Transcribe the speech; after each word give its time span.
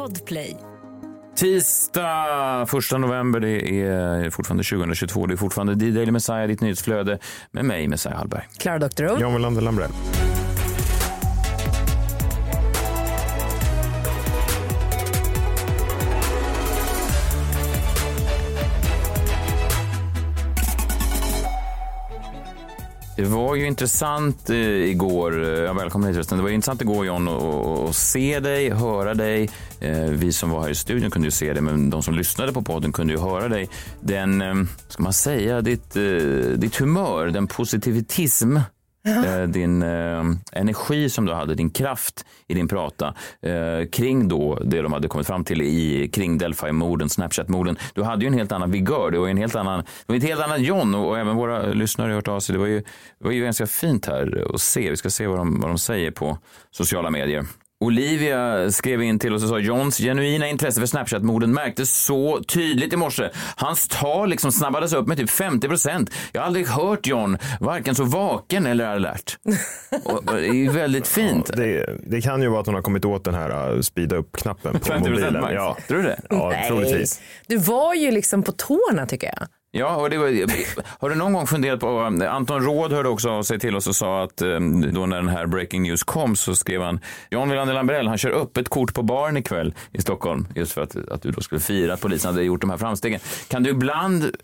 Podplay. 0.00 0.56
Tisdag 1.36 2.66
1 2.92 2.98
november, 3.00 3.40
det 3.40 3.80
är 3.80 4.30
fortfarande 4.30 4.64
2022. 4.64 5.26
Det 5.26 5.34
är 5.34 5.36
fortfarande 5.36 5.74
D-Daily 5.74 6.10
Messiah, 6.10 6.46
ditt 6.46 6.60
nyhetsflöde 6.60 7.18
med 7.50 7.64
mig, 7.64 7.88
Messiah 7.88 8.16
Hallberg. 8.16 8.42
Klara 8.58 8.78
Doktorow. 8.78 9.20
Jan 9.20 9.32
Welander 9.32 9.62
Lambrell. 9.62 9.90
Det 23.20 23.26
var 23.26 23.54
ju 23.54 23.66
intressant 23.66 24.50
eh, 24.50 24.56
igår, 24.56 25.44
ja, 25.44 25.72
välkommen 25.72 26.08
hit 26.08 26.16
rösten. 26.16 26.38
Det 26.38 26.42
var 26.42 26.48
ju 26.48 26.54
intressant 26.54 26.82
igår 26.82 27.06
John 27.06 27.28
att 27.28 27.96
se 27.96 28.40
dig, 28.40 28.70
höra 28.70 29.14
dig. 29.14 29.50
Eh, 29.80 30.04
vi 30.04 30.32
som 30.32 30.50
var 30.50 30.62
här 30.62 30.70
i 30.70 30.74
studion 30.74 31.10
kunde 31.10 31.26
ju 31.26 31.30
se 31.30 31.52
dig, 31.52 31.62
men 31.62 31.90
de 31.90 32.02
som 32.02 32.14
lyssnade 32.14 32.52
på 32.52 32.62
podden 32.62 32.92
kunde 32.92 33.12
ju 33.12 33.18
höra 33.18 33.48
dig. 33.48 33.68
Den, 34.00 34.42
eh, 34.42 34.54
ska 34.88 35.02
man 35.02 35.12
säga, 35.12 35.60
ditt, 35.60 35.94
ditt 36.56 36.76
humör, 36.76 37.26
den 37.26 37.46
positivitism 37.46 38.56
Eh, 39.10 39.42
din 39.42 39.82
eh, 39.82 40.24
energi 40.52 41.10
som 41.10 41.26
du 41.26 41.32
hade, 41.32 41.54
din 41.54 41.70
kraft 41.70 42.24
i 42.48 42.54
din 42.54 42.68
prata 42.68 43.14
eh, 43.42 43.88
kring 43.92 44.28
då 44.28 44.58
det 44.64 44.82
de 44.82 44.92
hade 44.92 45.08
kommit 45.08 45.26
fram 45.26 45.44
till 45.44 45.62
i, 45.62 46.08
kring 46.12 46.38
Delphi-morden, 46.38 47.08
Snapchat-morden. 47.08 47.76
Du 47.94 48.02
hade 48.02 48.24
ju 48.24 48.26
en 48.26 48.38
helt 48.38 48.52
annan 48.52 48.70
vigör, 48.70 49.10
det 49.10 49.18
var 49.18 49.28
en 49.28 49.36
helt 49.36 49.54
annan, 49.54 49.78
det 49.78 50.12
var 50.12 50.16
ett 50.16 50.22
helt 50.22 50.40
annat 50.40 50.60
John 50.60 50.94
och, 50.94 51.08
och 51.08 51.18
även 51.18 51.36
våra 51.36 51.62
lyssnare 51.62 52.08
har 52.08 52.14
hört 52.14 52.28
av 52.28 52.40
sig. 52.40 52.52
Det 52.52 52.58
var 52.58 52.66
ju, 52.66 52.80
det 53.18 53.24
var 53.24 53.32
ju 53.32 53.44
ganska 53.44 53.66
fint 53.66 54.06
här 54.06 54.54
att 54.54 54.60
se. 54.60 54.90
Vi 54.90 54.96
ska 54.96 55.10
se 55.10 55.26
vad 55.26 55.38
de, 55.38 55.60
vad 55.60 55.70
de 55.70 55.78
säger 55.78 56.10
på 56.10 56.38
sociala 56.70 57.10
medier. 57.10 57.46
Olivia 57.84 58.70
skrev 58.70 59.02
in 59.02 59.18
till 59.18 59.34
oss 59.34 59.42
och 59.42 59.48
sa 59.48 59.58
Johns 59.58 59.98
genuina 59.98 60.48
intresse 60.48 60.80
för 60.80 60.86
Snapchat-morden 60.86 61.52
märktes 61.52 62.04
så 62.04 62.42
tydligt 62.42 62.92
i 62.92 62.96
morse. 62.96 63.28
Hans 63.56 63.88
tal 63.88 64.30
liksom 64.30 64.52
snabbades 64.52 64.92
upp 64.92 65.06
med 65.06 65.16
typ 65.16 65.30
50 65.30 65.68
procent. 65.68 66.10
Jag 66.32 66.40
har 66.40 66.46
aldrig 66.46 66.66
hört 66.66 67.06
John 67.06 67.38
varken 67.60 67.94
så 67.94 68.04
vaken 68.04 68.66
eller 68.66 68.86
alert. 68.86 69.38
Och 70.04 70.24
det 70.24 70.48
är 70.48 70.52
ju 70.52 70.70
väldigt 70.70 71.06
fint. 71.06 71.50
Ja, 71.50 71.56
det, 71.56 71.98
det, 72.06 72.20
kan 72.20 72.42
ju 72.42 72.48
vara 72.48 72.60
att 72.60 72.66
hon 72.66 72.74
har 72.74 72.82
kommit 72.82 73.04
åt 73.04 73.24
den 73.24 73.34
här 73.34 73.74
uh, 73.74 73.80
speeda 73.80 74.16
upp-knappen 74.16 74.72
på 74.78 74.84
50 74.84 75.10
mobilen. 75.10 75.40
Max. 75.40 75.54
Ja. 75.54 75.76
Tror 75.88 75.98
du 75.98 76.04
det? 76.04 76.20
Ja, 76.30 76.48
Nej. 76.48 76.68
troligtvis. 76.68 77.20
Du 77.46 77.56
var 77.56 77.94
ju 77.94 78.10
liksom 78.10 78.42
på 78.42 78.52
tårna 78.52 79.06
tycker 79.06 79.26
jag. 79.26 79.48
Ja, 79.72 79.96
och 79.96 80.10
det 80.10 80.18
var, 80.18 80.26
har 81.00 81.10
du 81.10 81.16
någon 81.16 81.32
gång 81.32 81.46
funderat 81.46 81.80
på, 81.80 82.00
Anton 82.28 82.62
Råd 82.64 82.92
hörde 82.92 83.08
också 83.08 83.30
av 83.30 83.42
sig 83.42 83.58
till 83.58 83.76
oss 83.76 83.86
och 83.86 83.96
sa 83.96 84.22
att 84.22 84.42
ehm, 84.42 84.94
då 84.94 85.06
när 85.06 85.16
den 85.16 85.28
här 85.28 85.46
breaking 85.46 85.82
news 85.82 86.02
kom 86.02 86.36
så 86.36 86.54
skrev 86.54 86.82
han, 86.82 87.00
John 87.30 87.50
Wilander 87.50 87.74
Lambrell, 87.74 88.08
han 88.08 88.18
kör 88.18 88.30
upp 88.30 88.56
ett 88.56 88.68
kort 88.68 88.94
på 88.94 89.02
baren 89.02 89.36
ikväll 89.36 89.74
i 89.92 90.02
Stockholm, 90.02 90.48
just 90.54 90.72
för 90.72 90.82
att, 90.82 90.96
att 90.96 91.22
du 91.22 91.30
då 91.30 91.40
skulle 91.40 91.60
fira 91.60 91.94
att 91.94 92.00
polisen 92.00 92.30
hade 92.32 92.44
gjort 92.44 92.60
de 92.60 92.70
här 92.70 92.76
framstegen. 92.76 93.20
Kan 93.48 93.62
du 93.62 93.70
ibland 93.70 94.36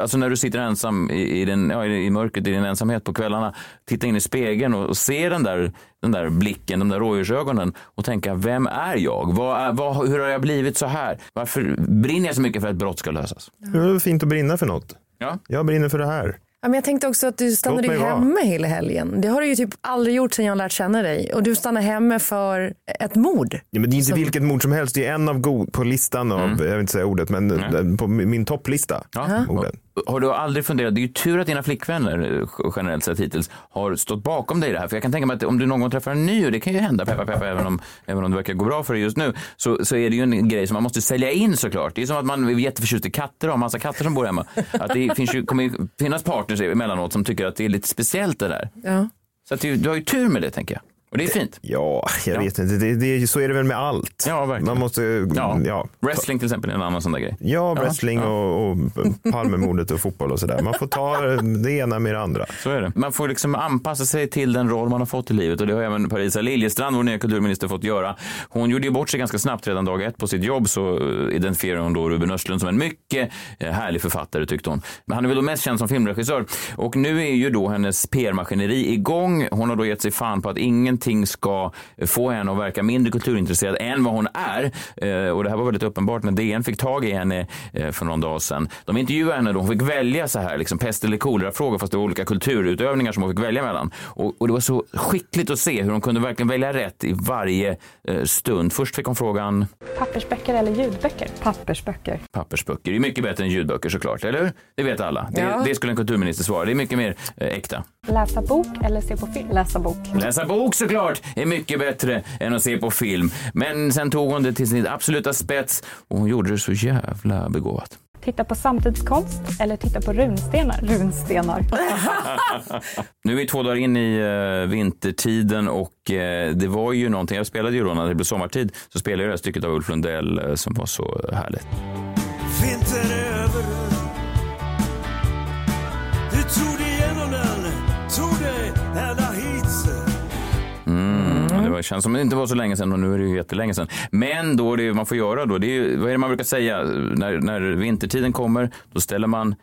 Alltså 0.00 0.18
när 0.18 0.30
du 0.30 0.36
sitter 0.36 0.58
ensam 0.58 1.10
i, 1.10 1.40
i, 1.40 1.44
den, 1.44 1.70
ja, 1.70 1.86
i 1.86 2.10
mörkret, 2.10 2.46
i 2.46 2.50
din 2.50 2.64
ensamhet 2.64 3.04
på 3.04 3.12
kvällarna, 3.12 3.54
titta 3.84 4.06
in 4.06 4.16
i 4.16 4.20
spegeln 4.20 4.74
och, 4.74 4.86
och 4.86 4.96
se 4.96 5.28
den 5.28 5.42
där, 5.42 5.72
den 6.02 6.12
där 6.12 6.28
blicken, 6.28 6.78
de 6.78 6.88
där 6.88 6.98
rådjursögonen 6.98 7.72
och 7.80 8.04
tänka, 8.04 8.34
vem 8.34 8.66
är 8.66 8.96
jag? 8.96 9.32
Vad 9.34 9.76
vad, 9.76 10.08
hur 10.08 10.18
har 10.18 10.28
jag 10.28 10.40
blivit 10.40 10.76
så 10.76 10.86
här? 10.86 11.18
Varför 11.32 11.76
brinner 11.78 12.26
jag 12.26 12.34
så 12.34 12.40
mycket 12.40 12.62
för 12.62 12.68
att 12.68 12.72
ett 12.72 12.78
brott 12.78 12.98
ska 12.98 13.10
lösas? 13.10 13.50
Det 13.58 13.78
är 13.78 13.98
fint 13.98 14.22
att 14.22 14.28
brinna 14.28 14.56
för 14.56 14.66
något. 14.66 14.96
Ja. 15.18 15.38
Jag 15.48 15.66
brinner 15.66 15.88
för 15.88 15.98
det 15.98 16.06
här. 16.06 16.36
Ja, 16.62 16.68
men 16.68 16.74
jag 16.74 16.84
tänkte 16.84 17.08
också 17.08 17.26
att 17.26 17.38
du 17.38 17.52
stannade 17.52 17.88
ju 17.88 17.98
hemma 17.98 18.40
hela 18.40 18.68
helgen. 18.68 19.20
Det 19.20 19.28
har 19.28 19.40
du 19.40 19.46
ju 19.46 19.56
typ 19.56 19.70
aldrig 19.80 20.16
gjort 20.16 20.34
sedan 20.34 20.44
jag 20.44 20.58
lärt 20.58 20.72
känna 20.72 21.02
dig. 21.02 21.32
Och 21.34 21.42
du 21.42 21.54
stannar 21.54 21.80
hemma 21.80 22.18
för 22.18 22.74
ett 23.00 23.14
mord. 23.14 23.54
Ja, 23.70 23.80
men 23.80 23.90
det 23.90 23.94
är 23.94 23.98
inte 23.98 24.08
Som- 24.08 24.18
vilket 24.18 24.42
mord 24.42 24.62
som 24.62 24.72
helst. 24.72 24.94
Det 24.94 25.06
är 25.06 25.12
en 25.14 25.28
av 25.28 25.38
god 25.38 25.72
på 25.72 25.84
listan 25.84 26.32
av, 26.32 26.40
jag 26.40 26.56
vill 26.56 26.80
inte 26.80 26.92
säga 26.92 27.04
ordet, 27.06 27.28
men 27.30 27.48
den- 27.48 27.96
på 27.96 28.06
min 28.06 28.30
min 28.30 28.44
topplista. 28.44 29.04
Ja. 29.14 29.44
Orden. 29.48 29.76
Har 30.06 30.20
du 30.20 30.32
aldrig 30.32 30.66
funderat, 30.66 30.94
det 30.94 31.00
är 31.00 31.02
ju 31.02 31.08
tur 31.08 31.38
att 31.38 31.46
dina 31.46 31.62
flickvänner 31.62 32.40
eh, 32.40 32.72
generellt 32.76 33.04
sett 33.04 33.20
hittills 33.20 33.50
har 33.70 33.96
stått 33.96 34.22
bakom 34.22 34.60
dig 34.60 34.70
i 34.70 34.72
det 34.72 34.78
här. 34.78 34.88
För 34.88 34.96
jag 34.96 35.02
kan 35.02 35.12
tänka 35.12 35.26
mig 35.26 35.36
att 35.36 35.42
om 35.42 35.58
du 35.58 35.66
någon 35.66 35.80
gång 35.80 35.90
träffar 35.90 36.10
en 36.10 36.26
ny, 36.26 36.46
och 36.46 36.52
det 36.52 36.60
kan 36.60 36.72
ju 36.72 36.78
hända, 36.78 37.06
peppa, 37.06 37.26
peppa, 37.26 37.46
även 37.46 37.66
om, 37.66 37.80
även 38.06 38.24
om 38.24 38.30
det 38.30 38.36
verkar 38.36 38.54
gå 38.54 38.64
bra 38.64 38.82
för 38.82 38.94
dig 38.94 39.02
just 39.02 39.16
nu, 39.16 39.32
så, 39.56 39.84
så 39.84 39.96
är 39.96 40.10
det 40.10 40.16
ju 40.16 40.22
en 40.22 40.48
grej 40.48 40.66
som 40.66 40.74
man 40.74 40.82
måste 40.82 41.02
sälja 41.02 41.30
in 41.30 41.56
såklart. 41.56 41.94
Det 41.94 42.02
är 42.02 42.06
som 42.06 42.16
att 42.16 42.24
man 42.24 42.48
är 42.48 42.52
jätteförtjust 42.52 43.06
i 43.06 43.10
katter 43.10 43.48
och 43.48 43.52
har 43.52 43.58
massa 43.58 43.78
katter 43.78 44.04
som 44.04 44.14
bor 44.14 44.24
hemma. 44.24 44.44
Att 44.72 44.94
det 44.94 45.16
finns 45.16 45.34
ju, 45.34 45.46
kommer 45.46 45.62
ju 45.62 45.72
finnas 45.98 46.22
partners 46.22 46.60
emellanåt 46.60 47.12
som 47.12 47.24
tycker 47.24 47.46
att 47.46 47.56
det 47.56 47.64
är 47.64 47.68
lite 47.68 47.88
speciellt 47.88 48.38
det 48.38 48.48
där. 48.48 48.70
Ja. 48.84 49.08
Så 49.48 49.54
att 49.54 49.60
det, 49.60 49.76
du 49.76 49.88
har 49.88 49.96
ju 49.96 50.02
tur 50.02 50.28
med 50.28 50.42
det 50.42 50.50
tänker 50.50 50.74
jag. 50.74 50.82
Och 51.10 51.18
det 51.18 51.24
är 51.24 51.28
fint. 51.28 51.58
Ja, 51.62 52.06
jag 52.26 52.36
Ja. 52.36 52.40
vet 52.40 52.58
inte. 52.58 52.74
Det, 52.76 52.94
det, 52.94 53.26
så 53.26 53.40
är 53.40 53.48
det 53.48 53.54
väl 53.54 53.64
med 53.64 53.76
allt. 53.76 54.24
Ja, 54.28 54.44
verkligen. 54.46 54.66
Man 54.66 54.78
måste, 54.78 55.26
Ja. 55.34 55.58
ja. 55.64 55.86
Wrestling 56.00 56.38
till 56.38 56.46
exempel 56.46 56.70
är 56.70 56.74
en 56.74 56.82
annan 56.82 57.02
sån 57.02 57.12
där 57.12 57.18
grej. 57.20 57.36
ja 57.40 57.74
wrestling. 57.74 58.20
Och, 58.22 58.70
och 58.70 58.76
Palmemordet 59.32 59.90
och 59.90 60.00
fotboll 60.00 60.32
och 60.32 60.40
sådär. 60.40 60.62
Man 60.62 60.74
får 60.78 60.86
ta 60.86 61.20
det 61.64 61.72
ena 61.72 61.98
med 61.98 62.14
det 62.14 62.20
andra. 62.20 62.46
Så 62.62 62.70
är 62.70 62.82
det. 62.82 62.92
Man 62.94 63.12
får 63.12 63.28
liksom 63.28 63.54
anpassa 63.54 64.04
sig 64.04 64.30
till 64.30 64.52
den 64.52 64.70
roll 64.70 64.88
man 64.88 65.00
har 65.00 65.06
fått 65.06 65.30
i 65.30 65.34
livet 65.34 65.60
och 65.60 65.66
det 65.66 65.74
har 65.74 65.82
även 65.82 66.08
Parisa 66.08 66.40
Liljestrand, 66.40 66.96
vår 66.96 67.02
nya 67.02 67.18
kulturminister, 67.18 67.68
fått 67.68 67.84
göra. 67.84 68.16
Hon 68.48 68.70
gjorde 68.70 68.84
ju 68.86 68.90
bort 68.90 69.08
sig 69.10 69.18
ganska 69.18 69.38
snabbt 69.38 69.68
redan 69.68 69.84
dag 69.84 70.02
ett 70.02 70.16
på 70.16 70.26
sitt 70.26 70.42
jobb 70.44 70.68
så 70.68 70.96
eh, 70.98 71.36
identifierar 71.36 71.80
hon 71.80 71.92
då 71.92 72.08
Ruben 72.10 72.30
Östlund 72.30 72.60
som 72.60 72.68
en 72.68 72.78
mycket 72.78 73.30
eh, 73.58 73.70
härlig 73.72 74.02
författare 74.02 74.46
tyckte 74.46 74.70
hon. 74.70 74.82
Men 75.06 75.14
han 75.14 75.24
är 75.24 75.28
väl 75.28 75.36
då 75.36 75.42
mest 75.42 75.62
känd 75.62 75.78
som 75.78 75.88
filmregissör 75.88 76.44
och 76.76 76.96
nu 76.96 77.20
är 77.22 77.34
ju 77.34 77.50
då 77.50 77.68
hennes 77.68 78.06
PR-maskineri 78.06 78.92
igång. 78.92 79.48
Hon 79.50 79.68
har 79.68 79.76
då 79.76 79.86
gett 79.86 80.02
sig 80.02 80.10
fan 80.10 80.42
på 80.42 80.48
att 80.50 80.58
ingenting 81.06 81.26
ska 81.26 81.72
få 82.06 82.30
henne 82.30 82.52
att 82.52 82.58
verka 82.58 82.82
mindre 82.82 83.10
kulturintresserad 83.12 83.76
än 83.80 84.04
vad 84.04 84.14
hon 84.14 84.28
är. 84.34 84.64
Eh, 84.96 85.30
Och 85.30 85.44
det 85.44 85.50
här 85.50 85.56
var 85.56 85.64
väldigt 85.64 85.82
uppenbart 85.82 86.22
när 86.22 86.32
DN 86.32 86.64
fick 86.64 86.76
tag 86.76 87.04
i 87.04 87.12
henne 87.12 87.46
eh, 87.72 87.90
för 87.90 88.04
någon 88.04 88.20
dag 88.20 88.42
sedan. 88.42 88.68
De 88.84 88.96
intervjuade 88.96 89.34
henne 89.36 89.52
då, 89.52 89.60
hon 89.60 89.68
fick 89.68 89.82
välja 89.82 90.28
så 90.28 90.38
här, 90.38 90.58
liksom 90.58 90.78
pest 90.78 91.04
eller 91.04 91.16
kolera 91.16 91.52
frågor 91.52 91.78
fast 91.78 91.92
det 91.92 91.98
var 91.98 92.04
olika 92.04 92.24
kulturutövningar 92.24 93.12
som 93.12 93.22
hon 93.22 93.32
fick 93.32 93.44
välja 93.44 93.62
mellan. 93.62 93.90
Och, 94.04 94.34
och 94.40 94.46
det 94.46 94.52
var 94.52 94.60
så 94.60 94.84
skickligt 94.92 95.50
att 95.50 95.58
se 95.58 95.82
hur 95.82 95.90
hon 95.90 96.00
kunde 96.00 96.20
verkligen 96.20 96.48
välja 96.48 96.72
rätt 96.72 97.04
i 97.04 97.12
varje 97.12 97.76
eh, 98.08 98.24
stund. 98.24 98.72
Först 98.72 98.96
fick 98.96 99.06
hon 99.06 99.16
frågan 99.16 99.66
Pappersböcker 99.98 100.54
eller 100.54 100.72
ljudböcker? 100.72 101.28
Pappersböcker. 101.42 102.20
pappersböcker. 102.32 102.90
Det 102.90 102.96
är 102.96 103.00
mycket 103.00 103.24
bättre 103.24 103.44
än 103.44 103.50
ljudböcker 103.50 103.88
såklart, 103.88 104.24
eller 104.24 104.38
hur? 104.40 104.52
Det 104.76 104.82
vet 104.82 105.00
alla. 105.00 105.28
Det, 105.32 105.40
Ja. 105.40 105.62
det 105.66 105.74
skulle 105.74 105.92
en 105.92 105.96
kulturminister 105.96 106.44
svara. 106.44 106.64
Det 106.64 106.70
är 106.72 106.74
mycket 106.74 106.98
mer 106.98 107.14
äkta. 107.36 107.84
Läsa 108.08 108.42
bok 108.42 108.66
eller 108.84 109.00
se 109.00 109.16
på 109.16 109.26
film? 109.26 109.48
Läsa 109.52 109.78
bok. 109.78 109.96
Läsa 110.14 110.44
bok 110.46 110.74
såklart 110.88 111.22
är 111.36 111.46
mycket 111.46 111.78
bättre 111.78 112.22
än 112.40 112.54
att 112.54 112.62
se 112.62 112.78
på 112.78 112.90
film. 112.90 113.30
Men 113.54 113.92
sen 113.92 114.10
tog 114.10 114.32
hon 114.32 114.42
det 114.42 114.52
till 114.52 114.68
sin 114.68 114.86
absoluta 114.86 115.32
spets 115.32 115.82
och 116.08 116.18
hon 116.18 116.28
gjorde 116.28 116.50
det 116.50 116.58
så 116.58 116.72
jävla 116.72 117.48
begåvat. 117.50 117.98
Titta 118.24 118.44
på 118.44 118.54
samtidskonst 118.54 119.42
eller 119.60 119.76
titta 119.76 120.00
på 120.00 120.12
runstenar? 120.12 120.80
Runstenar. 120.82 121.60
Nu 123.24 123.32
är 123.32 123.36
vi 123.36 123.46
två 123.46 123.62
dagar 123.62 123.76
in 123.76 123.96
i 123.96 124.18
eh, 124.18 124.70
vintertiden 124.70 125.68
och 125.68 126.10
eh, 126.10 126.54
det 126.54 126.68
var 126.68 126.92
ju 126.92 127.08
någonting, 127.08 127.36
jag 127.36 127.46
spelade 127.46 127.76
ju 127.76 127.84
då 127.84 127.94
när 127.94 128.08
det 128.08 128.14
blev 128.14 128.24
sommartid, 128.24 128.72
så 128.92 128.98
spelade 128.98 129.22
jag 129.22 129.28
det 129.28 129.32
här 129.32 129.36
stycket 129.36 129.64
av 129.64 129.70
Ulf 129.70 129.88
Lundell 129.88 130.38
eh, 130.38 130.54
som 130.54 130.74
var 130.74 130.86
så 130.86 131.30
härligt. 131.32 131.66
Vintern 132.62 133.10
är 133.10 133.42
över 133.42 133.77
Det 141.78 141.82
känns 141.82 142.04
som 142.04 142.12
det 142.12 142.20
inte 142.20 142.36
var 142.36 142.46
så 142.46 142.54
länge 142.54 142.76
sedan 142.76 142.92
och 142.92 142.98
nu 142.98 143.14
är 143.14 143.18
det 143.18 143.24
ju 143.24 143.36
jättelänge 143.36 143.74
sedan. 143.74 143.88
Men 144.10 144.56
då 144.56 144.76
det 144.76 144.94
man 144.94 145.06
får 145.06 145.16
göra 145.16 145.46
då, 145.46 145.58
det 145.58 145.66
är 145.66 145.70
ju, 145.70 145.96
vad 145.96 146.08
är 146.08 146.12
det 146.12 146.18
man 146.18 146.30
brukar 146.30 146.44
säga? 146.44 146.82
När, 146.82 147.40
när 147.40 147.60
vintertiden 147.60 148.32
kommer, 148.32 148.70
då 148.92 149.00
ställer 149.00 149.26
man 149.26 149.54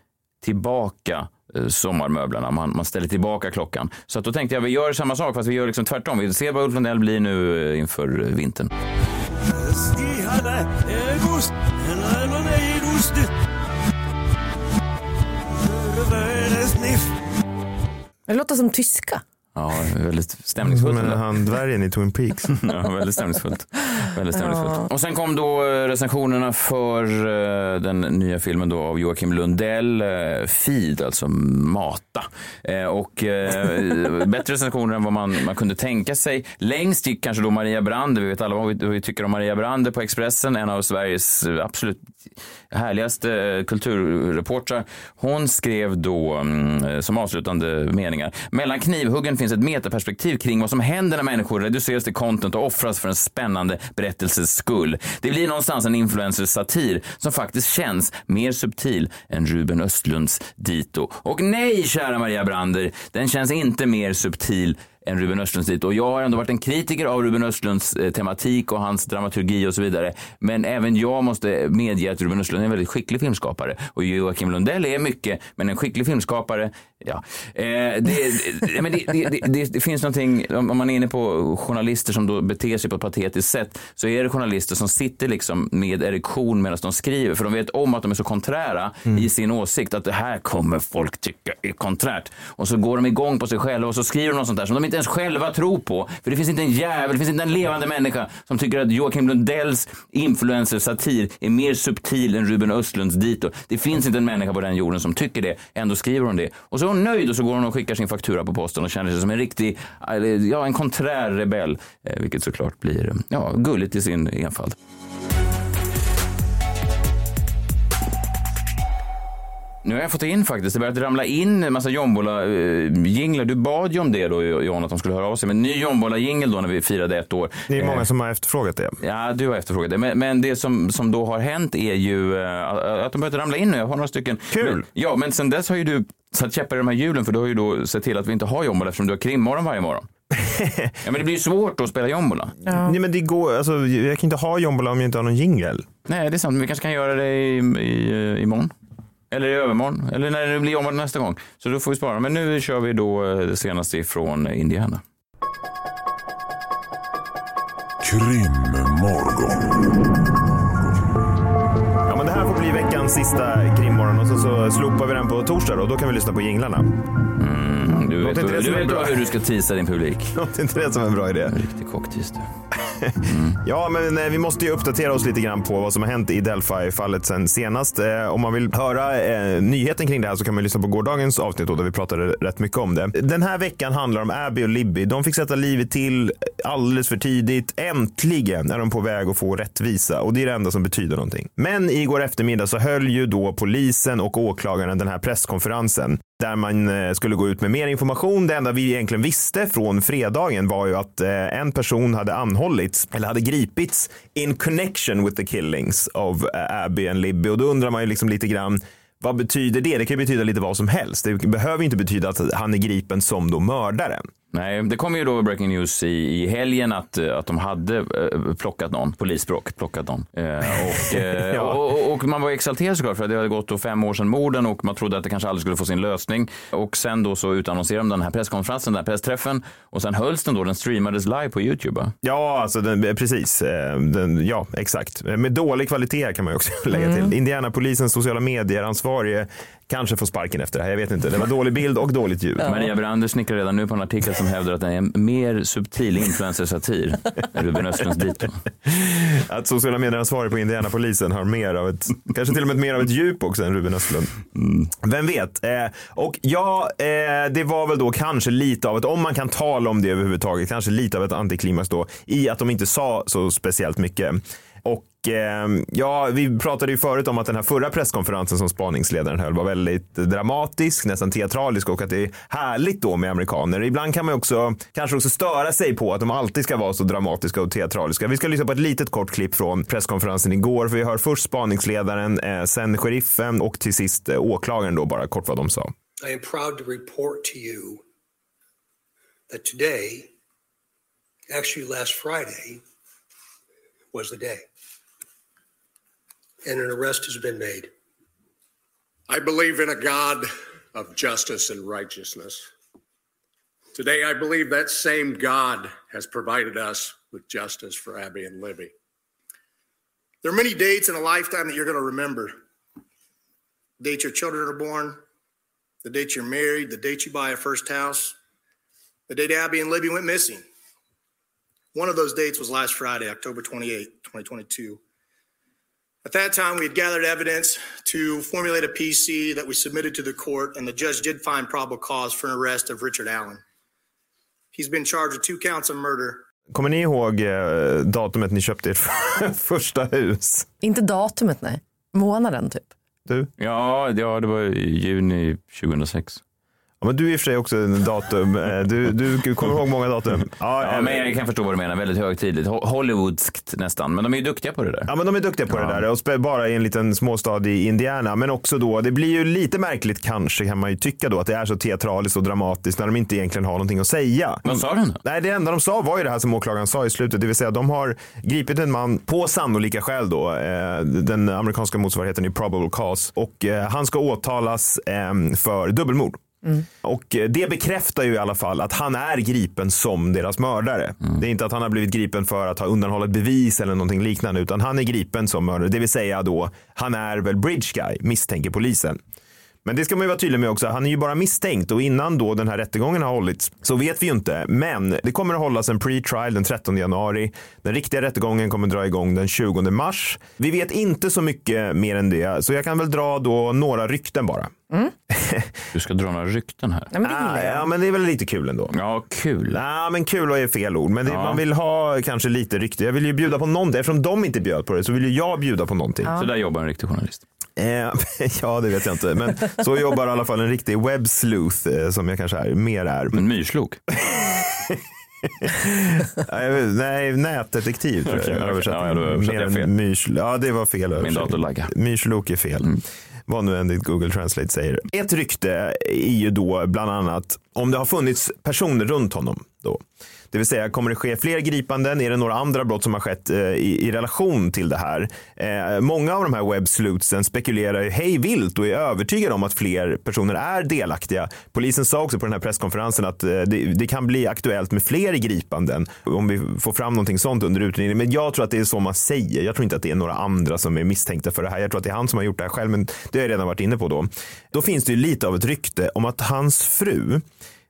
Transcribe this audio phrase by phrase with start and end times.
[0.43, 2.51] tillbaka eh, sommarmöblerna.
[2.51, 3.89] Man, man ställer tillbaka klockan.
[4.05, 6.19] Så att då tänkte jag vi gör samma sak fast vi gör liksom tvärtom.
[6.19, 8.69] Vi ser vad Ulf Lundell blir nu eh, inför eh, vintern.
[18.27, 19.21] Det låter som tyska.
[19.55, 20.95] Ja, väldigt stämningsfullt.
[20.95, 22.45] Men han dvärgen i Twin Peaks.
[22.61, 23.67] Ja, väldigt stämningsfullt.
[24.17, 24.91] Väldigt stämningsfullt.
[24.91, 30.01] Och sen kom då eh, recensionerna för eh, den nya filmen då av Joakim Lundell,
[30.01, 30.07] eh,
[30.47, 32.23] Feed, alltså Mata.
[32.89, 33.23] Och
[34.25, 36.45] bättre recensioner än vad man, man kunde tänka sig.
[36.57, 39.31] Längst gick kanske då Maria Brander, vi vet alla vad vi, vad vi tycker om
[39.31, 41.99] Maria Brander på Expressen, en av Sveriges absolut
[42.71, 44.83] härligaste kulturreportrar.
[45.15, 48.31] Hon skrev då mm, som avslutande meningar.
[48.51, 52.65] Mellan knivhuggen finns ett metaperspektiv kring vad som händer när människor reduceras till content och
[52.65, 54.97] offras för en spännande berättelses skull.
[55.21, 61.09] Det blir någonstans en influencer-satir som faktiskt känns mer subtil än Ruben Östlunds dito.
[61.13, 65.83] Och nej, kära Maria Brander, den känns inte mer subtil än Ruben Östlunds dit.
[65.83, 69.67] Och jag har ändå varit en kritiker av Ruben Östlunds eh, tematik och hans dramaturgi
[69.67, 70.13] och så vidare.
[70.39, 73.77] Men även jag måste medge att Ruben Östlund är en väldigt skicklig filmskapare.
[73.93, 76.71] Och Joakim Lundell är mycket, men en skicklig filmskapare,
[77.05, 77.23] ja.
[77.53, 82.41] Eh, det, det, det, det, finns någonting, om man är inne på journalister som då
[82.41, 86.61] beter sig på ett patetiskt sätt, så är det journalister som sitter liksom med erektion
[86.61, 87.35] medan de skriver.
[87.35, 90.37] För de vet om att de är så konträra i sin åsikt, att det här
[90.37, 92.31] kommer folk tycka är konträrt.
[92.45, 94.65] Och så går de igång på sig själva och så skriver de något sånt där
[94.65, 96.09] som de inte ens själva tro på.
[96.23, 98.91] För det finns inte en jävel, det finns inte en levande människa som tycker att
[98.91, 103.49] Joakim Lundells influencer-satir är mer subtil än Ruben Östlunds dito.
[103.67, 105.55] Det finns inte en människa på den jorden som tycker det.
[105.73, 106.49] Ändå skriver hon det.
[106.55, 108.83] Och så är hon nöjd och så går hon och skickar sin faktura på posten
[108.83, 109.77] och känner sig som en riktig,
[110.07, 111.77] eh, ja en konträr rebell.
[112.03, 114.75] Eh, vilket såklart blir, eh, ja, gulligt i sin enfald.
[119.85, 123.45] Nu har jag fått in faktiskt, det börjat ramla in en massa jombola-jinglar.
[123.45, 125.47] Du bad ju om det då John, att de skulle höra av sig.
[125.47, 127.49] Men ny jombola-jingel då när vi firade ett år.
[127.67, 128.89] Det är många Eh, som har efterfrågat det.
[129.01, 129.97] Ja, du har efterfrågat det.
[129.97, 133.57] Men, men det som, som då har hänt är ju eh, att de börjat ramla
[133.57, 133.77] in nu.
[133.77, 134.37] Jag har några stycken.
[134.51, 134.75] Kul.
[134.75, 136.05] Men, ja, men sen dess har ju du
[136.35, 138.33] satt käppar i de här hjulen för du har ju då sett till att vi
[138.33, 140.07] inte har jombola eftersom du har krimmorgon varje morgon.
[140.77, 142.49] ja, men det blir ju svårt att spela jombola.
[142.57, 145.35] Nej, men det går, alltså, jag kan inte ha jombola om jag inte har någon
[145.35, 145.85] jingel.
[146.07, 146.53] Nej, det är sant.
[146.53, 148.69] Men vi kanske kan göra det i, i, imorgon.
[149.35, 150.09] Eller i övermorgon.
[150.13, 151.35] Eller när det blir jombola nästa gång.
[151.57, 152.19] Så då får vi spara.
[152.19, 154.99] Men nu kör vi då eh, det senaste ifrån Indiana.
[158.11, 159.55] Krimmorgon.
[162.09, 165.27] Ja, men det här får bli veckans sista krimmorgon och så, så slopar vi den
[165.27, 166.85] på torsdag och då kan vi lyssna på jinglarna.
[168.17, 170.17] Du vet, du en vet bra- hur du ska teasa din publik.
[170.35, 171.45] Låter inte det som en bra idé?
[171.55, 172.39] Riktig kocktis du.
[173.67, 176.29] Ja, men eh, vi måste ju uppdatera oss lite grann på vad som har hänt
[176.29, 177.99] i Delphi-fallet sen senast.
[177.99, 180.87] Eh, om man vill höra eh, nyheten kring det här så kan man lyssna på
[180.87, 183.07] gårdagens avsnitt då, där vi pratade rätt mycket om det.
[183.07, 185.05] Den här veckan handlar om Abby och Libby.
[185.05, 186.31] De fick sätta livet till
[186.63, 187.73] alldeles för tidigt.
[187.77, 191.15] Äntligen är de på väg att få rättvisa och det är det enda som betyder
[191.15, 191.47] någonting.
[191.55, 196.87] Men igår eftermiddag så höll ju då polisen och åklagaren den här presskonferensen där man
[196.87, 198.47] eh, skulle gå ut med mer information.
[198.47, 203.07] Det enda vi egentligen visste från fredagen var ju att eh, en person hade anhållits
[203.11, 207.65] eller hade gripits in connection with the killings of eh, Abby and Libby och då
[207.65, 208.79] undrar man ju liksom lite grann
[209.19, 209.97] vad betyder det?
[209.97, 211.25] Det kan ju betyda lite vad som helst.
[211.25, 214.25] Det behöver inte betyda att han är gripen som då mördaren.
[214.51, 217.97] Nej, det kom ju då breaking news i, i helgen att, eh, att de hade
[217.97, 220.25] eh, plockat någon, polisspråk, plockat någon.
[220.37, 221.61] Eh, och, eh, Ja.
[221.61, 224.13] och, och, och man var exalterad såklart för att det hade gått då fem år
[224.13, 226.51] sedan morden och man trodde att det kanske aldrig skulle få sin lösning.
[226.71, 230.43] Och sen då så utannonserade de den här presskonferensen, den här pressträffen och sen hölls
[230.43, 232.01] den då, den streamades live på YouTube.
[232.01, 232.11] va?
[232.21, 233.59] Ja, alltså den, precis.
[234.13, 235.23] Den, ja, exakt.
[235.23, 237.33] Med dålig kvalitet kan man ju också lägga till.
[237.33, 239.47] Indianapolisens sociala medier-ansvarige
[239.87, 240.91] kanske får sparken efter det här.
[240.91, 241.29] Jag vet inte.
[241.29, 242.57] Det var dålig bild och dåligt ljud.
[242.57, 245.63] Maria Brander snickrar redan nu på en artikel som hävdar att den är en mer
[245.63, 247.15] subtil influencer-satir
[247.53, 248.47] än Ruben Östlunds dito.
[249.49, 253.01] Att sociala medier-ansvarig på Indianapolisen har mer av ett, kanske till och med mer av
[253.01, 254.27] ett djup också än Ruben Östlund.
[255.07, 255.63] Vem vet?
[255.63, 255.71] Eh,
[256.09, 257.05] och ja, eh,
[257.51, 260.69] det var väl då kanske lite av ett, om man kan tala om det överhuvudtaget,
[260.69, 264.35] kanske lite av ett antiklimax då i att de inte sa så speciellt mycket.
[264.85, 269.39] Och eh, ja, vi pratade ju förut om att den här förra presskonferensen som spaningsledaren
[269.39, 273.83] höll var väldigt dramatisk, nästan teatralisk och att det är härligt då med amerikaner.
[273.83, 276.93] Ibland kan man ju också kanske också störa sig på att de alltid ska vara
[276.93, 278.27] så dramatiska och teatraliska.
[278.27, 281.43] Vi ska lyssna på ett litet kort klipp från presskonferensen igår för vi hör först
[281.43, 285.93] spaningsledaren, eh, sen sheriffen och till sist eh, åklagaren då bara kort vad de sa.
[286.29, 287.97] I am proud to report to you
[289.51, 290.25] that today,
[291.57, 292.81] actually last Friday,
[294.13, 294.57] was the day.
[296.67, 297.89] And an arrest has been made.
[299.29, 300.45] I believe in a God
[300.95, 302.59] of justice and righteousness.
[303.93, 308.89] Today, I believe that same God has provided us with justice for Abby and Libby.
[310.41, 312.51] There are many dates in a lifetime that you're going to remember.
[313.99, 315.17] The date your children are born,
[316.03, 318.35] the date you're married, the date you buy a first house,
[319.27, 320.61] the date Abby and Libby went missing.
[321.93, 324.99] One of those dates was last Friday, October 28, 2022.
[326.25, 330.23] At that time, we had gathered evidence to formulate a PC that we submitted to
[330.23, 333.59] the court, and the judge did find probable cause for an arrest of Richard Allen.
[334.71, 338.89] He's been charged with two counts of murder Kommer ni ihåg eh, datumet ni köpte
[338.89, 338.97] ert
[339.57, 340.67] första hus?
[340.81, 341.81] Inte datumet, nej.
[342.13, 342.83] månaden typ.
[343.23, 343.47] Du?
[343.55, 346.37] Ja, ja, det var i juni 2006.
[347.05, 348.55] Ja, men du är i och för sig också en datum.
[348.55, 350.49] Eh, Du, du kommer ihåg många datum.
[350.59, 351.95] Ja, Ja, men jag kan förstå vad du menar.
[351.95, 352.67] Väldigt högtidligt.
[352.67, 354.15] Ho- Hollywoodskt nästan.
[354.15, 355.03] Men de är ju duktiga på det där.
[355.07, 357.87] Ja men de är duktiga på det där och bara i en liten småstad i
[357.87, 358.35] Indiana.
[358.35, 361.47] Men också då, det blir ju lite märkligt kanske kan man ju tycka då att
[361.47, 364.59] det är så teatraliskt och dramatiskt när de inte egentligen har någonting att säga.
[364.63, 365.13] Vad sa de då?
[365.23, 367.47] Nej, det enda de sa var ju det här som åklagaren sa i slutet, det
[367.47, 372.45] vill säga de har gripit en man på sannolika skäl då, eh, den amerikanska motsvarigheten
[372.45, 376.35] i probable cause och eh, han ska åtalas eh, för dubbelmord.
[377.01, 381.15] Och eh, det bekräftar ju i alla fall att han är gripen som deras mördare.
[381.41, 384.23] Det är inte att han har blivit gripen för att ha undanhållit bevis eller någonting
[384.23, 385.89] liknande, utan han är gripen som mördare.
[385.89, 389.19] Det vill säga då, han är väl bridge guy, misstänker polisen.
[389.87, 390.87] Men det ska man ju vara tydlig med också.
[390.87, 394.23] Han är ju bara misstänkt och innan då den här rättegången har hållits så vet
[394.23, 394.65] vi ju inte.
[394.67, 397.51] Men det kommer att hållas en pre-trial den 13 januari.
[397.81, 400.39] Den riktiga rättegången kommer att dra igång den 20 mars.
[400.57, 404.07] Vi vet inte så mycket mer än det, så jag kan väl dra då några
[404.07, 404.67] rykten bara.
[405.93, 407.07] Du ska dra några rykten här.
[407.11, 407.75] Ja, men det Ah, jag.
[407.75, 408.89] ja, men det är väl lite kul ändå.
[408.97, 409.73] Ja, kul.
[409.73, 411.11] Nej, men kul är fel ord.
[411.11, 411.43] Men det, Ja.
[411.43, 413.03] man vill ha kanske lite rykte.
[413.03, 413.99] Jag vill ju bjuda på någonting.
[413.99, 416.25] Eftersom de inte bjöd på det så vill ju jag bjuda på någonting.
[416.25, 417.43] Så där jobbar en riktig journalist.
[417.79, 417.85] Eh,
[418.61, 419.35] ja, det vet jag inte.
[419.35, 422.75] Men så jobbar i alla fall en riktig web sleuth eh, som jag kanske är,
[422.75, 423.37] mer är.
[423.37, 423.93] En myrslok.
[426.93, 428.69] Nej, nätdetektiv tror jag okej.
[428.69, 428.97] översätter.
[428.97, 429.89] Ja, ja, Mer jag än fel.
[429.89, 431.11] myrsl- Ja, det var fel.
[431.13, 431.33] översättning.
[431.43, 431.83] datorlagga.
[431.95, 432.03] Mm.
[432.03, 432.85] Myrslok är fel.
[433.45, 434.99] Vad nu än ditt Google Translate säger.
[435.11, 439.63] Ett rykte är ju då bland annat om det har funnits personer runt honom.
[439.83, 439.99] Då.
[440.55, 442.21] Det vill säga, kommer det ske fler gripanden?
[442.21, 445.27] Är det några andra brott som har skett eh, i, i relation till det här?
[445.55, 449.73] Eh, många av de här webbslutsen spekulerar ju hej vilt och är övertygade om att
[449.73, 451.49] fler personer är delaktiga.
[451.73, 455.03] Polisen sa också på den här presskonferensen att eh, det, det kan bli aktuellt med
[455.03, 458.17] fler gripanden om vi får fram någonting sånt under utredningen.
[458.17, 459.63] Men jag tror att det är så man säger.
[459.63, 461.79] Jag tror inte att det är några andra som är misstänkta för det här.
[461.79, 463.43] Jag tror att det är han som har gjort det här själv, men det har
[463.43, 464.27] jag redan varit inne på då.
[464.71, 467.41] Då finns det ju lite av ett rykte om att hans fru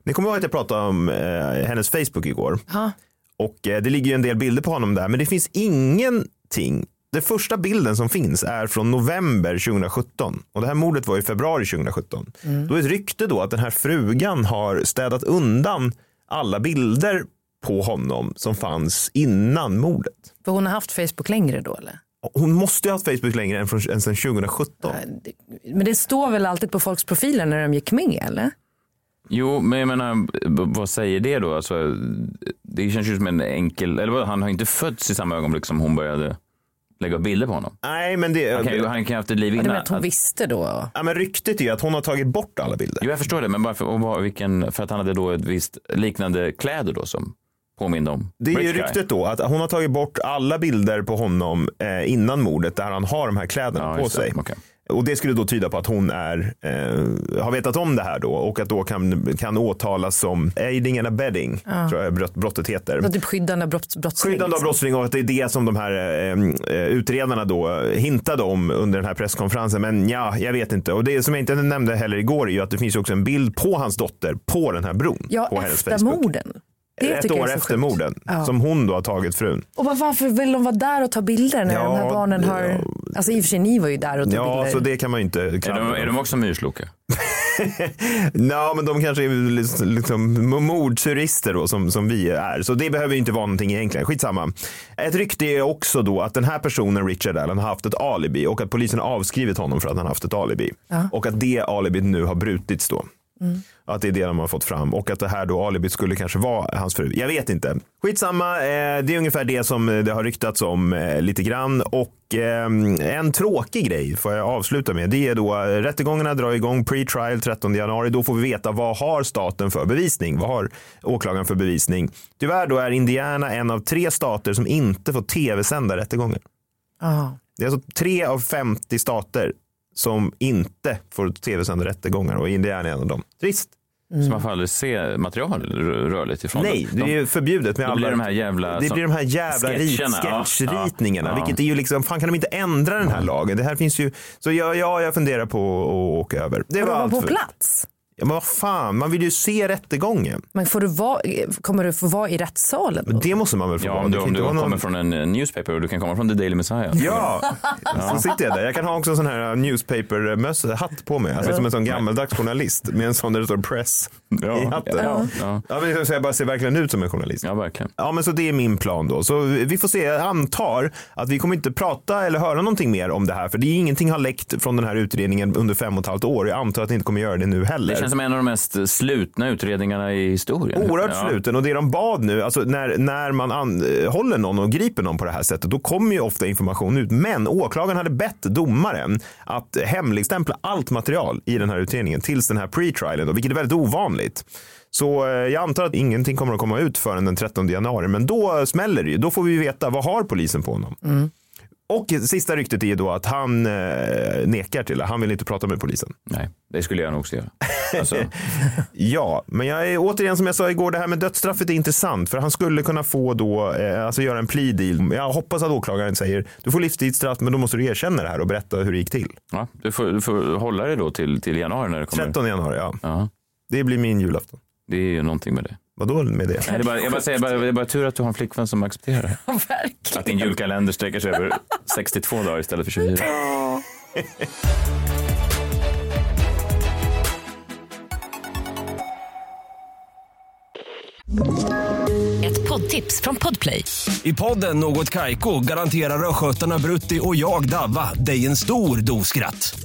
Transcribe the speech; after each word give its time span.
ni 0.05 0.13
kommer 0.13 0.29
ihåg 0.29 0.37
att 0.37 0.43
jag 0.43 0.51
pratade 0.51 0.81
om 0.81 1.09
eh, 1.09 1.67
hennes 1.67 1.89
Facebook 1.89 2.25
igår. 2.25 2.59
Ja. 2.73 2.91
Och 3.37 3.67
eh, 3.67 3.81
det 3.81 3.89
ligger 3.89 4.07
ju 4.07 4.15
en 4.15 4.21
del 4.21 4.37
bilder 4.37 4.61
på 4.61 4.71
honom 4.71 4.95
där, 4.95 5.07
men 5.07 5.19
det 5.19 5.25
finns 5.25 5.49
ingenting. 5.53 6.85
Den 7.11 7.21
första 7.21 7.57
bilden 7.57 7.95
som 7.95 8.09
finns 8.09 8.43
är 8.43 8.67
från 8.67 8.91
november 8.91 9.51
2017 9.51 10.43
och 10.53 10.61
det 10.61 10.67
här 10.67 10.73
mordet 10.73 11.07
var 11.07 11.17
i 11.17 11.21
februari 11.21 11.65
2017. 11.65 12.31
Då 12.69 12.75
är 12.75 12.79
ett 12.79 12.85
rykte 12.85 13.27
då 13.27 13.41
att 13.41 13.51
den 13.51 13.59
här 13.59 13.69
frugan 13.69 14.45
har 14.45 14.81
städat 14.83 15.23
undan 15.23 15.91
alla 16.27 16.59
bilder 16.59 17.23
på 17.65 17.81
honom 17.81 18.33
som 18.35 18.55
fanns 18.55 19.11
innan 19.13 19.77
mordet. 19.77 20.13
För 20.45 20.51
hon 20.51 20.65
har 20.65 20.73
haft 20.73 20.91
Facebook 20.91 21.29
längre 21.29 21.61
då 21.61 21.75
eller? 21.75 21.99
Hon 22.33 22.51
måste 22.51 22.87
ju 22.87 22.91
ha 22.91 22.95
haft 22.95 23.05
Facebook 23.05 23.35
längre 23.35 23.59
än, 23.59 23.67
från, 23.67 23.79
än 23.91 24.01
sedan 24.01 24.15
2017. 24.15 24.91
Men 25.65 25.85
det 25.85 25.95
står 25.95 26.31
väl 26.31 26.45
alltid 26.45 26.71
på 26.71 26.79
folks 26.79 27.03
profiler 27.03 27.45
när 27.45 27.61
de 27.61 27.73
gick 27.73 27.91
med 27.91 28.23
eller? 28.27 28.51
Jo, 29.29 29.61
men 29.61 29.79
jag 29.79 29.87
menar, 29.87 30.27
vad 30.75 30.89
säger 30.89 31.19
det 31.19 31.39
då? 31.39 31.55
Alltså, 31.55 31.95
det 32.63 32.89
känns 32.89 33.07
ju 33.07 33.17
som 33.17 33.27
en 33.27 33.41
enkel, 33.41 33.99
eller 33.99 34.11
vad, 34.13 34.27
han 34.27 34.41
har 34.41 34.49
inte 34.49 34.65
fötts 34.65 35.09
i 35.11 35.15
samma 35.15 35.35
ögonblick 35.35 35.65
som 35.65 35.79
hon 35.79 35.95
började 35.95 36.37
lägga 36.99 37.15
upp 37.15 37.23
bilder 37.23 37.47
på 37.47 37.53
honom. 37.53 37.77
Nej, 37.83 38.17
men 38.17 38.33
det, 38.33 38.53
Han 38.55 38.63
kan 38.63 38.73
ju, 38.73 38.85
han 38.85 38.93
kan 38.93 39.03
ju 39.03 39.13
ha 39.13 39.19
haft 39.19 39.31
ett 39.31 39.39
liv 39.39 39.53
Ja, 39.53 39.53
innan. 39.53 39.67
menar 39.67 39.79
att 39.81 39.87
hon 39.87 40.01
visste 40.01 40.45
då? 40.47 40.89
ja, 40.93 41.03
men 41.03 41.15
ryktet 41.15 41.61
är 41.61 41.65
ju 41.65 41.71
att 41.71 41.81
hon 41.81 41.93
har 41.93 42.01
tagit 42.01 42.27
bort 42.27 42.59
alla 42.59 42.75
bilder. 42.77 42.99
Jo, 43.01 43.09
jag 43.09 43.17
förstår 43.19 43.41
det, 43.41 43.47
men 43.47 43.63
bara 43.63 43.73
för, 43.73 43.85
och 43.85 44.25
vilken, 44.25 44.71
för 44.71 44.83
att 44.83 44.89
han 44.89 44.99
hade 44.99 45.13
då 45.13 45.31
ett 45.31 45.45
visst 45.45 45.77
liknande 45.89 46.51
kläder 46.51 46.93
då 46.93 47.05
som 47.05 47.33
påminde 47.79 48.11
om 48.11 48.31
Det 48.37 48.53
är 48.53 48.61
ju 48.61 48.73
ryktet 48.73 49.09
då 49.09 49.25
att 49.25 49.39
hon 49.39 49.61
har 49.61 49.67
tagit 49.67 49.91
bort 49.91 50.17
alla 50.23 50.59
bilder 50.59 51.01
på 51.01 51.15
honom 51.15 51.69
eh, 51.79 52.11
innan 52.11 52.41
mordet 52.41 52.75
där 52.75 52.91
han 52.91 53.03
har 53.03 53.27
de 53.27 53.37
här 53.37 53.45
kläderna 53.45 53.85
Ja, 53.97 54.03
på 54.03 54.09
sig. 54.09 54.33
Okej. 54.35 54.55
Och 54.89 55.03
det 55.03 55.15
skulle 55.15 55.33
då 55.33 55.45
tyda 55.45 55.69
på 55.69 55.77
att 55.77 55.87
hon 55.87 56.09
är, 56.09 56.53
eh, 56.61 57.41
har 57.43 57.51
vetat 57.51 57.75
om 57.75 57.95
det 57.95 58.03
här 58.03 58.19
då 58.19 58.31
och 58.31 58.59
att 58.59 58.69
då 58.69 58.83
kan, 58.83 59.35
kan 59.39 59.57
åtalas 59.57 60.17
som 60.17 60.51
aiding 60.55 60.99
and 60.99 61.07
abetting, 61.07 61.63
tror 61.89 62.03
jag 62.03 62.13
brott, 62.13 62.35
brottet 62.35 62.67
heter. 62.67 63.01
Så 63.01 63.11
typ 63.11 63.23
skyddande 63.23 63.63
av 63.63 63.69
brotts, 63.69 63.97
brottsling? 63.97 64.33
Skyddande 64.33 64.55
av 64.55 64.61
brottsling 64.61 64.95
och 64.95 65.05
att 65.05 65.11
det 65.11 65.19
är 65.19 65.23
det 65.23 65.51
som 65.51 65.65
de 65.65 65.75
här 65.75 65.91
eh, 65.91 66.75
eh, 66.75 66.87
utredarna 66.87 67.45
då 67.45 67.81
hintade 67.95 68.43
om 68.43 68.71
under 68.71 68.99
den 68.99 69.05
här 69.05 69.13
presskonferensen. 69.13 69.81
Men 69.81 70.09
ja, 70.09 70.37
jag 70.37 70.53
vet 70.53 70.71
inte. 70.71 70.93
Och 70.93 71.03
det 71.03 71.23
som 71.23 71.33
jag 71.33 71.41
inte 71.41 71.55
nämnde 71.55 71.95
heller 71.95 72.17
igår 72.17 72.49
är 72.49 72.53
ju 72.53 72.61
att 72.61 72.71
det 72.71 72.77
finns 72.77 72.95
också 72.95 73.13
en 73.13 73.23
bild 73.23 73.55
på 73.55 73.77
hans 73.77 73.95
dotter 73.95 74.35
på 74.45 74.71
den 74.71 74.83
här 74.83 74.93
bron. 74.93 75.27
Ja, 75.29 75.47
på 75.51 75.61
hennes 75.61 75.87
efter 75.87 76.05
morden. 76.05 76.53
Det 77.01 77.11
Ett 77.13 77.31
år 77.31 77.45
efter 77.49 77.59
sjukt. 77.59 77.79
morden. 77.79 78.19
Ja. 78.25 78.45
Som 78.45 78.61
hon 78.61 78.87
då 78.87 78.93
har 78.93 79.01
tagit 79.01 79.35
frun. 79.35 79.63
Och 79.75 79.85
var- 79.85 79.95
varför 79.95 80.29
vill 80.29 80.51
de 80.51 80.63
vara 80.63 80.75
där 80.75 81.03
och 81.03 81.11
ta 81.11 81.21
bilder 81.21 81.65
när 81.65 81.73
Ja, 81.73 81.83
de 81.83 81.95
här 81.95 82.09
barnen 82.09 82.43
har... 82.43 82.61
ja. 82.61 82.77
Alltså 83.15 83.31
i 83.31 83.39
och 83.39 83.43
för 83.43 83.49
sig 83.49 83.59
ni 83.59 83.79
var 83.79 83.87
ju 83.87 83.97
där 83.97 84.17
och 84.19 84.25
tog 84.25 84.33
Ja, 84.33 84.55
bilder. 84.55 84.71
så 84.71 84.79
det 84.79 84.97
kan 84.97 85.11
man 85.11 85.19
ju 85.19 85.25
inte 85.25 85.41
Är 85.41 85.51
de, 85.73 85.93
är 85.93 86.05
de 86.05 86.17
också 86.17 86.37
myrslokar? 86.37 86.89
Ja, 88.33 88.73
men 88.75 88.85
de 88.85 89.01
kanske 89.03 89.23
är 89.23 89.85
liksom, 89.85 90.49
mordturister 90.65 91.53
då 91.53 91.67
som, 91.67 91.91
som 91.91 92.07
vi 92.07 92.29
är. 92.29 92.61
Så 92.61 92.73
det 92.73 92.89
behöver 92.89 93.13
ju 93.13 93.19
inte 93.19 93.31
vara 93.31 93.45
någonting 93.45 93.71
egentligen. 93.73 94.05
Skitsamma. 94.05 94.51
Ett 94.97 95.15
rykte 95.15 95.45
är 95.45 95.61
också 95.61 96.01
då 96.01 96.21
att 96.21 96.33
den 96.33 96.43
här 96.43 96.59
personen, 96.59 97.07
Richard 97.07 97.37
Allen, 97.37 97.57
har 97.57 97.67
haft 97.69 97.85
ett 97.85 97.95
alibi 97.95 98.47
och 98.47 98.61
att 98.61 98.69
polisen 98.69 98.99
har 98.99 99.07
avskrivit 99.07 99.57
honom 99.57 99.81
för 99.81 99.89
att 99.89 99.95
han 99.95 100.05
har 100.05 100.11
haft 100.11 100.23
ett 100.23 100.33
alibi. 100.33 100.71
Och 101.11 101.25
att 101.27 101.39
det 101.39 101.59
alibit 101.61 102.03
nu 102.03 102.23
har 102.23 102.35
brutits 102.35 102.87
då. 102.89 103.05
Att 103.85 104.01
det 104.01 104.07
är 104.07 104.11
det 104.11 104.25
de 104.25 104.39
har 104.39 104.47
fått 104.47 104.63
fram 104.63 104.93
och 104.93 105.09
att 105.09 105.19
det 105.19 105.27
här 105.27 105.45
då 105.45 105.63
alibit 105.63 105.91
skulle 105.91 106.15
kanske 106.15 106.39
vara 106.39 106.77
hans 106.77 106.95
fru. 106.95 107.11
Jag 107.15 107.27
vet 107.27 107.49
inte. 107.49 107.77
Skitsamma, 108.03 108.57
eh, 108.57 109.03
det 109.03 109.13
är 109.13 109.17
ungefär 109.17 109.43
det 109.43 109.63
som 109.63 109.85
det 110.05 110.11
har 110.11 110.23
ryktats 110.23 110.61
om 110.61 110.93
eh, 110.93 111.21
lite 111.21 111.43
grann. 111.43 111.81
Och 111.81 112.35
eh, 112.35 112.65
en 113.17 113.31
tråkig 113.31 113.85
grej 113.87 114.15
får 114.15 114.33
jag 114.33 114.49
avsluta 114.49 114.93
med. 114.93 115.09
Det 115.09 115.27
är 115.27 115.35
då 115.35 115.55
eh, 115.55 115.67
rättegångarna 115.67 116.33
drar 116.33 116.51
igång 116.51 116.83
pre-trial 116.83 117.39
13 117.39 117.75
januari. 117.75 118.09
Då 118.09 118.23
får 118.23 118.35
vi 118.35 118.41
veta 118.41 118.71
vad 118.71 118.97
har 118.97 119.23
staten 119.23 119.71
för 119.71 119.85
bevisning? 119.85 120.39
Vad 120.39 120.49
har 120.49 120.69
åklagaren 121.03 121.45
för 121.45 121.55
bevisning? 121.55 122.09
Tyvärr 122.39 122.67
då 122.67 122.77
är 122.77 122.91
Indiana 122.91 123.51
en 123.51 123.71
av 123.71 123.79
tre 123.79 124.11
stater 124.11 124.53
som 124.53 124.67
inte 124.67 125.13
får 125.13 125.21
tv-sända 125.21 125.97
rättegångar. 125.97 126.39
Ja. 127.01 127.37
Det 127.57 127.63
är 127.63 127.71
alltså 127.71 127.91
tre 127.95 128.23
av 128.23 128.39
50 128.39 128.99
stater 128.99 129.53
som 129.95 130.31
inte 130.39 130.97
får 131.13 131.29
tv-sända 131.29 131.85
rättegångar 131.85 132.35
och 132.35 132.49
Indiana 132.49 132.89
är 132.89 132.93
en 132.93 132.99
av 132.99 133.07
dem. 133.07 133.23
Trist. 133.41 133.69
Så 134.23 134.29
man 134.29 134.41
får 134.41 134.49
aldrig 134.51 134.69
se 134.69 135.17
material 135.17 135.61
rörligt 136.09 136.43
ifrån 136.43 136.63
Nej, 136.63 136.87
dem. 136.91 136.99
det 136.99 137.13
är 137.13 137.19
ju 137.19 137.25
förbjudet 137.25 137.77
med 137.77 137.87
alla. 137.87 137.95
blir 137.95 138.11
de 138.11 138.19
här 138.19 138.29
jävla- 138.29 138.79
det 138.79 138.93
blir 138.93 139.03
de 139.03 139.11
här 139.11 139.21
jävla 139.21 139.69
sketchritningarna. 140.39 141.29
Ja, 141.29 141.37
ja. 141.39 141.45
Vilket 141.45 141.59
är 141.59 141.63
ju 141.63 141.75
liksom, 141.75 142.03
fan 142.03 142.19
kan 142.19 142.29
de 142.29 142.35
inte 142.35 142.47
ändra 142.47 142.99
den 142.99 143.07
här 143.07 143.21
lagen? 143.21 143.57
Det 143.57 143.63
här 143.63 143.75
finns 143.75 143.99
ju, 143.99 144.11
så 144.39 144.51
ja, 144.51 144.75
ja 144.75 145.01
jag 145.01 145.13
funderar 145.13 145.45
på 145.45 145.81
att 145.83 146.19
åka 146.25 146.43
över. 146.43 146.63
Det 146.67 146.81
var 146.81 146.87
var 146.87 146.95
allt 146.95 147.11
på 147.13 147.21
för- 147.21 147.27
plats? 147.27 147.87
Ja, 148.17 148.25
men 148.25 148.33
vad 148.33 148.43
fan, 148.43 148.97
man 148.97 149.11
vill 149.11 149.21
ju 149.23 149.31
se 149.31 149.67
rättegången. 149.67 150.41
Men 150.53 150.65
får 150.65 150.79
du 150.81 150.87
vara, 150.87 151.21
kommer 151.61 151.83
du 151.83 151.93
få 151.93 152.07
vara 152.07 152.29
i 152.29 152.37
rättssalen? 152.37 153.05
då? 153.07 153.19
Det 153.19 153.35
måste 153.35 153.57
man 153.57 153.69
väl 153.69 153.79
få 153.79 153.85
Ja, 153.85 153.93
vara. 153.93 154.05
om 154.05 154.11
du, 154.11 154.17
om 154.17 154.33
du 154.33 154.41
kommer 154.41 154.61
någon- 154.69 154.79
från 154.79 154.95
en 154.95 155.13
eh, 155.13 155.25
newspaper 155.25 155.73
och 155.73 155.81
du 155.81 155.87
kan 155.87 155.99
komma 155.99 156.15
från 156.15 156.29
The 156.29 156.35
Daily 156.35 156.55
Messiah. 156.55 156.91
Ja, 156.93 157.41
så 158.11 158.17
sitter 158.19 158.45
jag 158.45 158.53
där. 158.55 158.65
Jag 158.65 158.75
kan 158.75 158.85
ha 158.85 158.97
också 158.97 159.11
en 159.11 159.17
sån 159.17 159.25
här 159.27 159.55
newspaper-mössa, 159.55 160.75
hatt 160.75 161.05
på 161.05 161.19
mig. 161.19 161.33
Alltså 161.35 161.53
som 161.53 161.65
en 161.65 161.71
sån 161.71 161.85
gammaldags 161.85 162.33
journalist 162.37 162.87
med 162.93 163.07
en 163.07 163.13
sån 163.13 163.33
där 163.33 163.39
det 163.39 163.45
står 163.45 163.57
press 163.57 164.09
Ja, 164.41 164.57
i 164.61 164.65
hatten. 164.65 164.97
ja, 165.03 165.25
Ja, 165.41 165.61
ja. 165.69 165.79
men 165.81 166.05
så 166.05 166.13
jag 166.13 166.21
bara 166.21 166.33
ser 166.33 166.45
verkligen 166.45 166.75
ut 166.75 166.91
som 166.91 167.03
en 167.03 167.09
journalist. 167.09 167.43
Ja, 167.43 167.53
verkligen. 167.53 167.91
Ja, 167.95 168.11
men 168.11 168.23
så 168.23 168.31
det 168.31 168.49
är 168.49 168.53
min 168.53 168.77
plan 168.77 169.07
då. 169.07 169.23
Så 169.23 169.39
vi 169.41 169.77
får 169.77 169.87
se. 169.87 170.03
Jag 170.03 170.21
antar 170.21 170.91
att 171.13 171.29
vi 171.29 171.39
kommer 171.39 171.55
inte 171.55 171.71
prata 171.71 172.25
eller 172.25 172.39
höra 172.39 172.61
någonting 172.61 172.91
mer 172.91 173.11
om 173.11 173.27
det 173.27 173.33
här, 173.33 173.49
för 173.49 173.57
det 173.57 173.67
är 173.67 173.75
ingenting 173.75 174.11
har 174.11 174.19
läckt 174.19 174.61
från 174.63 174.75
den 174.75 174.85
här 174.85 174.95
utredningen 174.95 175.55
under 175.55 175.75
fem 175.75 175.97
och 175.97 176.01
ett 176.03 176.07
halvt 176.07 176.23
år. 176.23 176.47
Jag 176.49 176.59
antar 176.59 176.81
att 176.83 176.87
det 176.89 176.93
inte 176.95 177.05
kommer 177.05 177.21
göra 177.21 177.37
det 177.37 177.45
nu 177.45 177.65
heller. 177.65 178.04
Det 178.05 178.09
känns 178.09 178.11
som 178.11 178.19
en 178.19 178.31
av 178.31 178.37
de 178.37 178.45
mest 178.45 178.89
slutna 178.89 179.49
utredningarna 179.49 180.13
i 180.13 180.29
historien. 180.29 180.81
Oerhört 180.91 181.11
Ja. 181.13 181.27
sluten 181.29 181.55
och 181.55 181.63
det 181.63 181.73
de 181.73 181.91
bad 181.91 182.23
nu, 182.23 182.41
alltså 182.41 182.59
när, 182.59 182.97
när 182.97 183.31
man 183.31 183.51
an, 183.51 183.83
håller 184.09 184.37
någon 184.37 184.59
och 184.59 184.71
griper 184.71 185.03
någon 185.03 185.17
på 185.17 185.25
det 185.25 185.31
här 185.31 185.43
sättet, 185.43 185.69
då 185.71 185.79
kommer 185.79 186.13
ju 186.13 186.19
ofta 186.19 186.47
information 186.47 186.97
ut. 186.97 187.11
Men 187.11 187.47
åklagaren 187.47 187.97
hade 187.97 188.09
bett 188.09 188.41
domaren 188.41 189.19
att 189.45 189.77
hemligstämpla 189.85 190.57
allt 190.61 190.91
material 190.91 191.41
i 191.45 191.57
den 191.57 191.69
här 191.69 191.77
utredningen 191.77 192.21
tills 192.21 192.47
den 192.47 192.57
här 192.57 192.67
pre-trialen, 192.67 193.33
vilket 193.33 193.51
är 193.51 193.55
väldigt 193.55 193.73
ovanligt. 193.77 194.45
Så 194.91 195.25
eh, 195.27 195.31
jag 195.31 195.63
antar 195.63 195.83
att 195.85 195.93
ingenting 195.93 196.35
kommer 196.35 196.53
att 196.53 196.59
komma 196.59 196.79
ut 196.79 196.97
förrän 196.97 197.25
den 197.25 197.35
13 197.35 197.69
januari, 197.69 198.07
men 198.07 198.25
då 198.25 198.65
smäller 198.65 199.03
det 199.03 199.09
ju. 199.09 199.17
Då 199.17 199.31
får 199.31 199.43
vi 199.43 199.57
veta 199.57 199.89
vad 199.89 200.03
har 200.03 200.23
polisen 200.23 200.61
på 200.63 200.71
honom. 200.71 200.95
Och 201.93 202.05
sista 202.27 202.55
ryktet 202.55 202.83
är 202.83 202.95
då 202.95 203.11
att 203.11 203.25
han 203.25 203.65
eh, 203.65 203.71
nekar 204.45 204.83
till 204.83 204.97
det. 204.97 205.05
Han 205.05 205.21
vill 205.21 205.31
inte 205.31 205.45
prata 205.45 205.67
med 205.67 205.79
polisen. 205.79 206.09
Nej, 206.29 206.49
det 206.69 206.83
skulle 206.83 207.01
jag 207.03 207.11
nog 207.11 207.19
också 207.19 207.35
göra. 207.35 207.49
Alltså, 207.99 208.15
Ja, 208.93 209.43
men 209.47 209.67
jag 209.67 209.89
är 209.91 209.97
återigen 209.97 210.37
som 210.37 210.45
jag 210.45 210.55
sa 210.55 210.71
igår, 210.71 210.91
det 210.91 210.97
här 210.97 211.07
med 211.07 211.19
dödsstraffet 211.19 211.69
är 211.69 211.73
intressant 211.73 212.29
för 212.29 212.37
han 212.37 212.51
skulle 212.51 212.81
kunna 212.83 213.03
få 213.03 213.33
då, 213.33 213.73
eh, 213.73 214.05
alltså 214.05 214.21
göra 214.21 214.39
en 214.39 214.47
plea 214.47 214.73
deal. 214.73 215.13
Jag 215.13 215.29
hoppas 215.33 215.63
att 215.63 215.71
åklagaren 215.71 216.15
säger 216.15 216.47
du 216.63 216.71
får 216.71 216.79
livstidsstraff 216.79 217.39
men 217.39 217.51
då 217.53 217.59
måste 217.59 217.77
du 217.77 217.85
erkänna 217.85 218.23
det 218.23 218.29
här 218.29 218.39
och 218.39 218.47
berätta 218.47 218.77
hur 218.77 218.91
det 218.91 218.97
gick 218.97 219.11
till. 219.11 219.31
ja, 219.51 219.67
du, 219.73 219.91
får, 219.91 220.05
du 220.05 220.21
får 220.21 220.59
hålla 220.59 220.83
dig 220.83 220.95
då 220.95 221.11
till, 221.11 221.41
till 221.41 221.57
januari 221.57 221.89
när 221.91 221.99
det 221.99 222.05
kommer. 222.05 222.23
13 222.23 222.47
januari, 222.47 222.77
ja. 222.77 222.93
Ja, 223.01 223.29
Det 223.69 223.83
blir 223.83 223.97
min 223.97 224.19
julafton. 224.21 224.59
det 224.87 224.97
är 224.97 225.01
ju 225.01 225.23
någonting 225.23 225.55
med 225.55 225.63
det. 225.63 225.77
Vadå 225.97 226.23
med 226.23 226.47
det? 226.47 226.53
Nej, 226.53 226.63
det, 226.67 226.75
är 226.75 226.83
bara, 226.83 226.99
jag 226.99 227.11
bara 227.11 227.21
säger, 227.21 227.39
bara, 227.39 227.57
det 227.57 227.67
är 227.67 227.71
bara 227.71 227.85
tur 227.85 228.05
att 228.05 228.15
du 228.15 228.23
har 228.23 228.27
en 228.27 228.33
flickvän 228.33 228.67
som 228.67 228.83
accepterar 228.83 229.21
det. 229.21 229.37
Verkligen. 229.51 230.19
Att 230.19 230.25
din 230.25 230.39
julkalender 230.39 230.93
sträcker 230.93 231.19
sig 231.19 231.31
över 231.31 231.53
62 231.95 232.43
dagar 232.43 232.59
istället 232.59 232.85
för 232.85 232.91
24. 232.91 233.25
Ett 242.45 242.69
poddtips 242.69 243.21
från 243.21 243.35
Podplay. 243.35 243.83
I 244.23 244.33
podden 244.33 244.79
Något 244.79 245.09
Kaiko 245.09 245.59
garanterar 245.59 246.29
östgötarna 246.29 246.79
Brutti 246.79 247.19
och 247.23 247.35
jag, 247.35 247.69
Davva, 247.69 248.13
dig 248.13 248.45
en 248.45 248.55
stor 248.55 248.97
dos 248.97 249.27
skratt. 249.27 249.84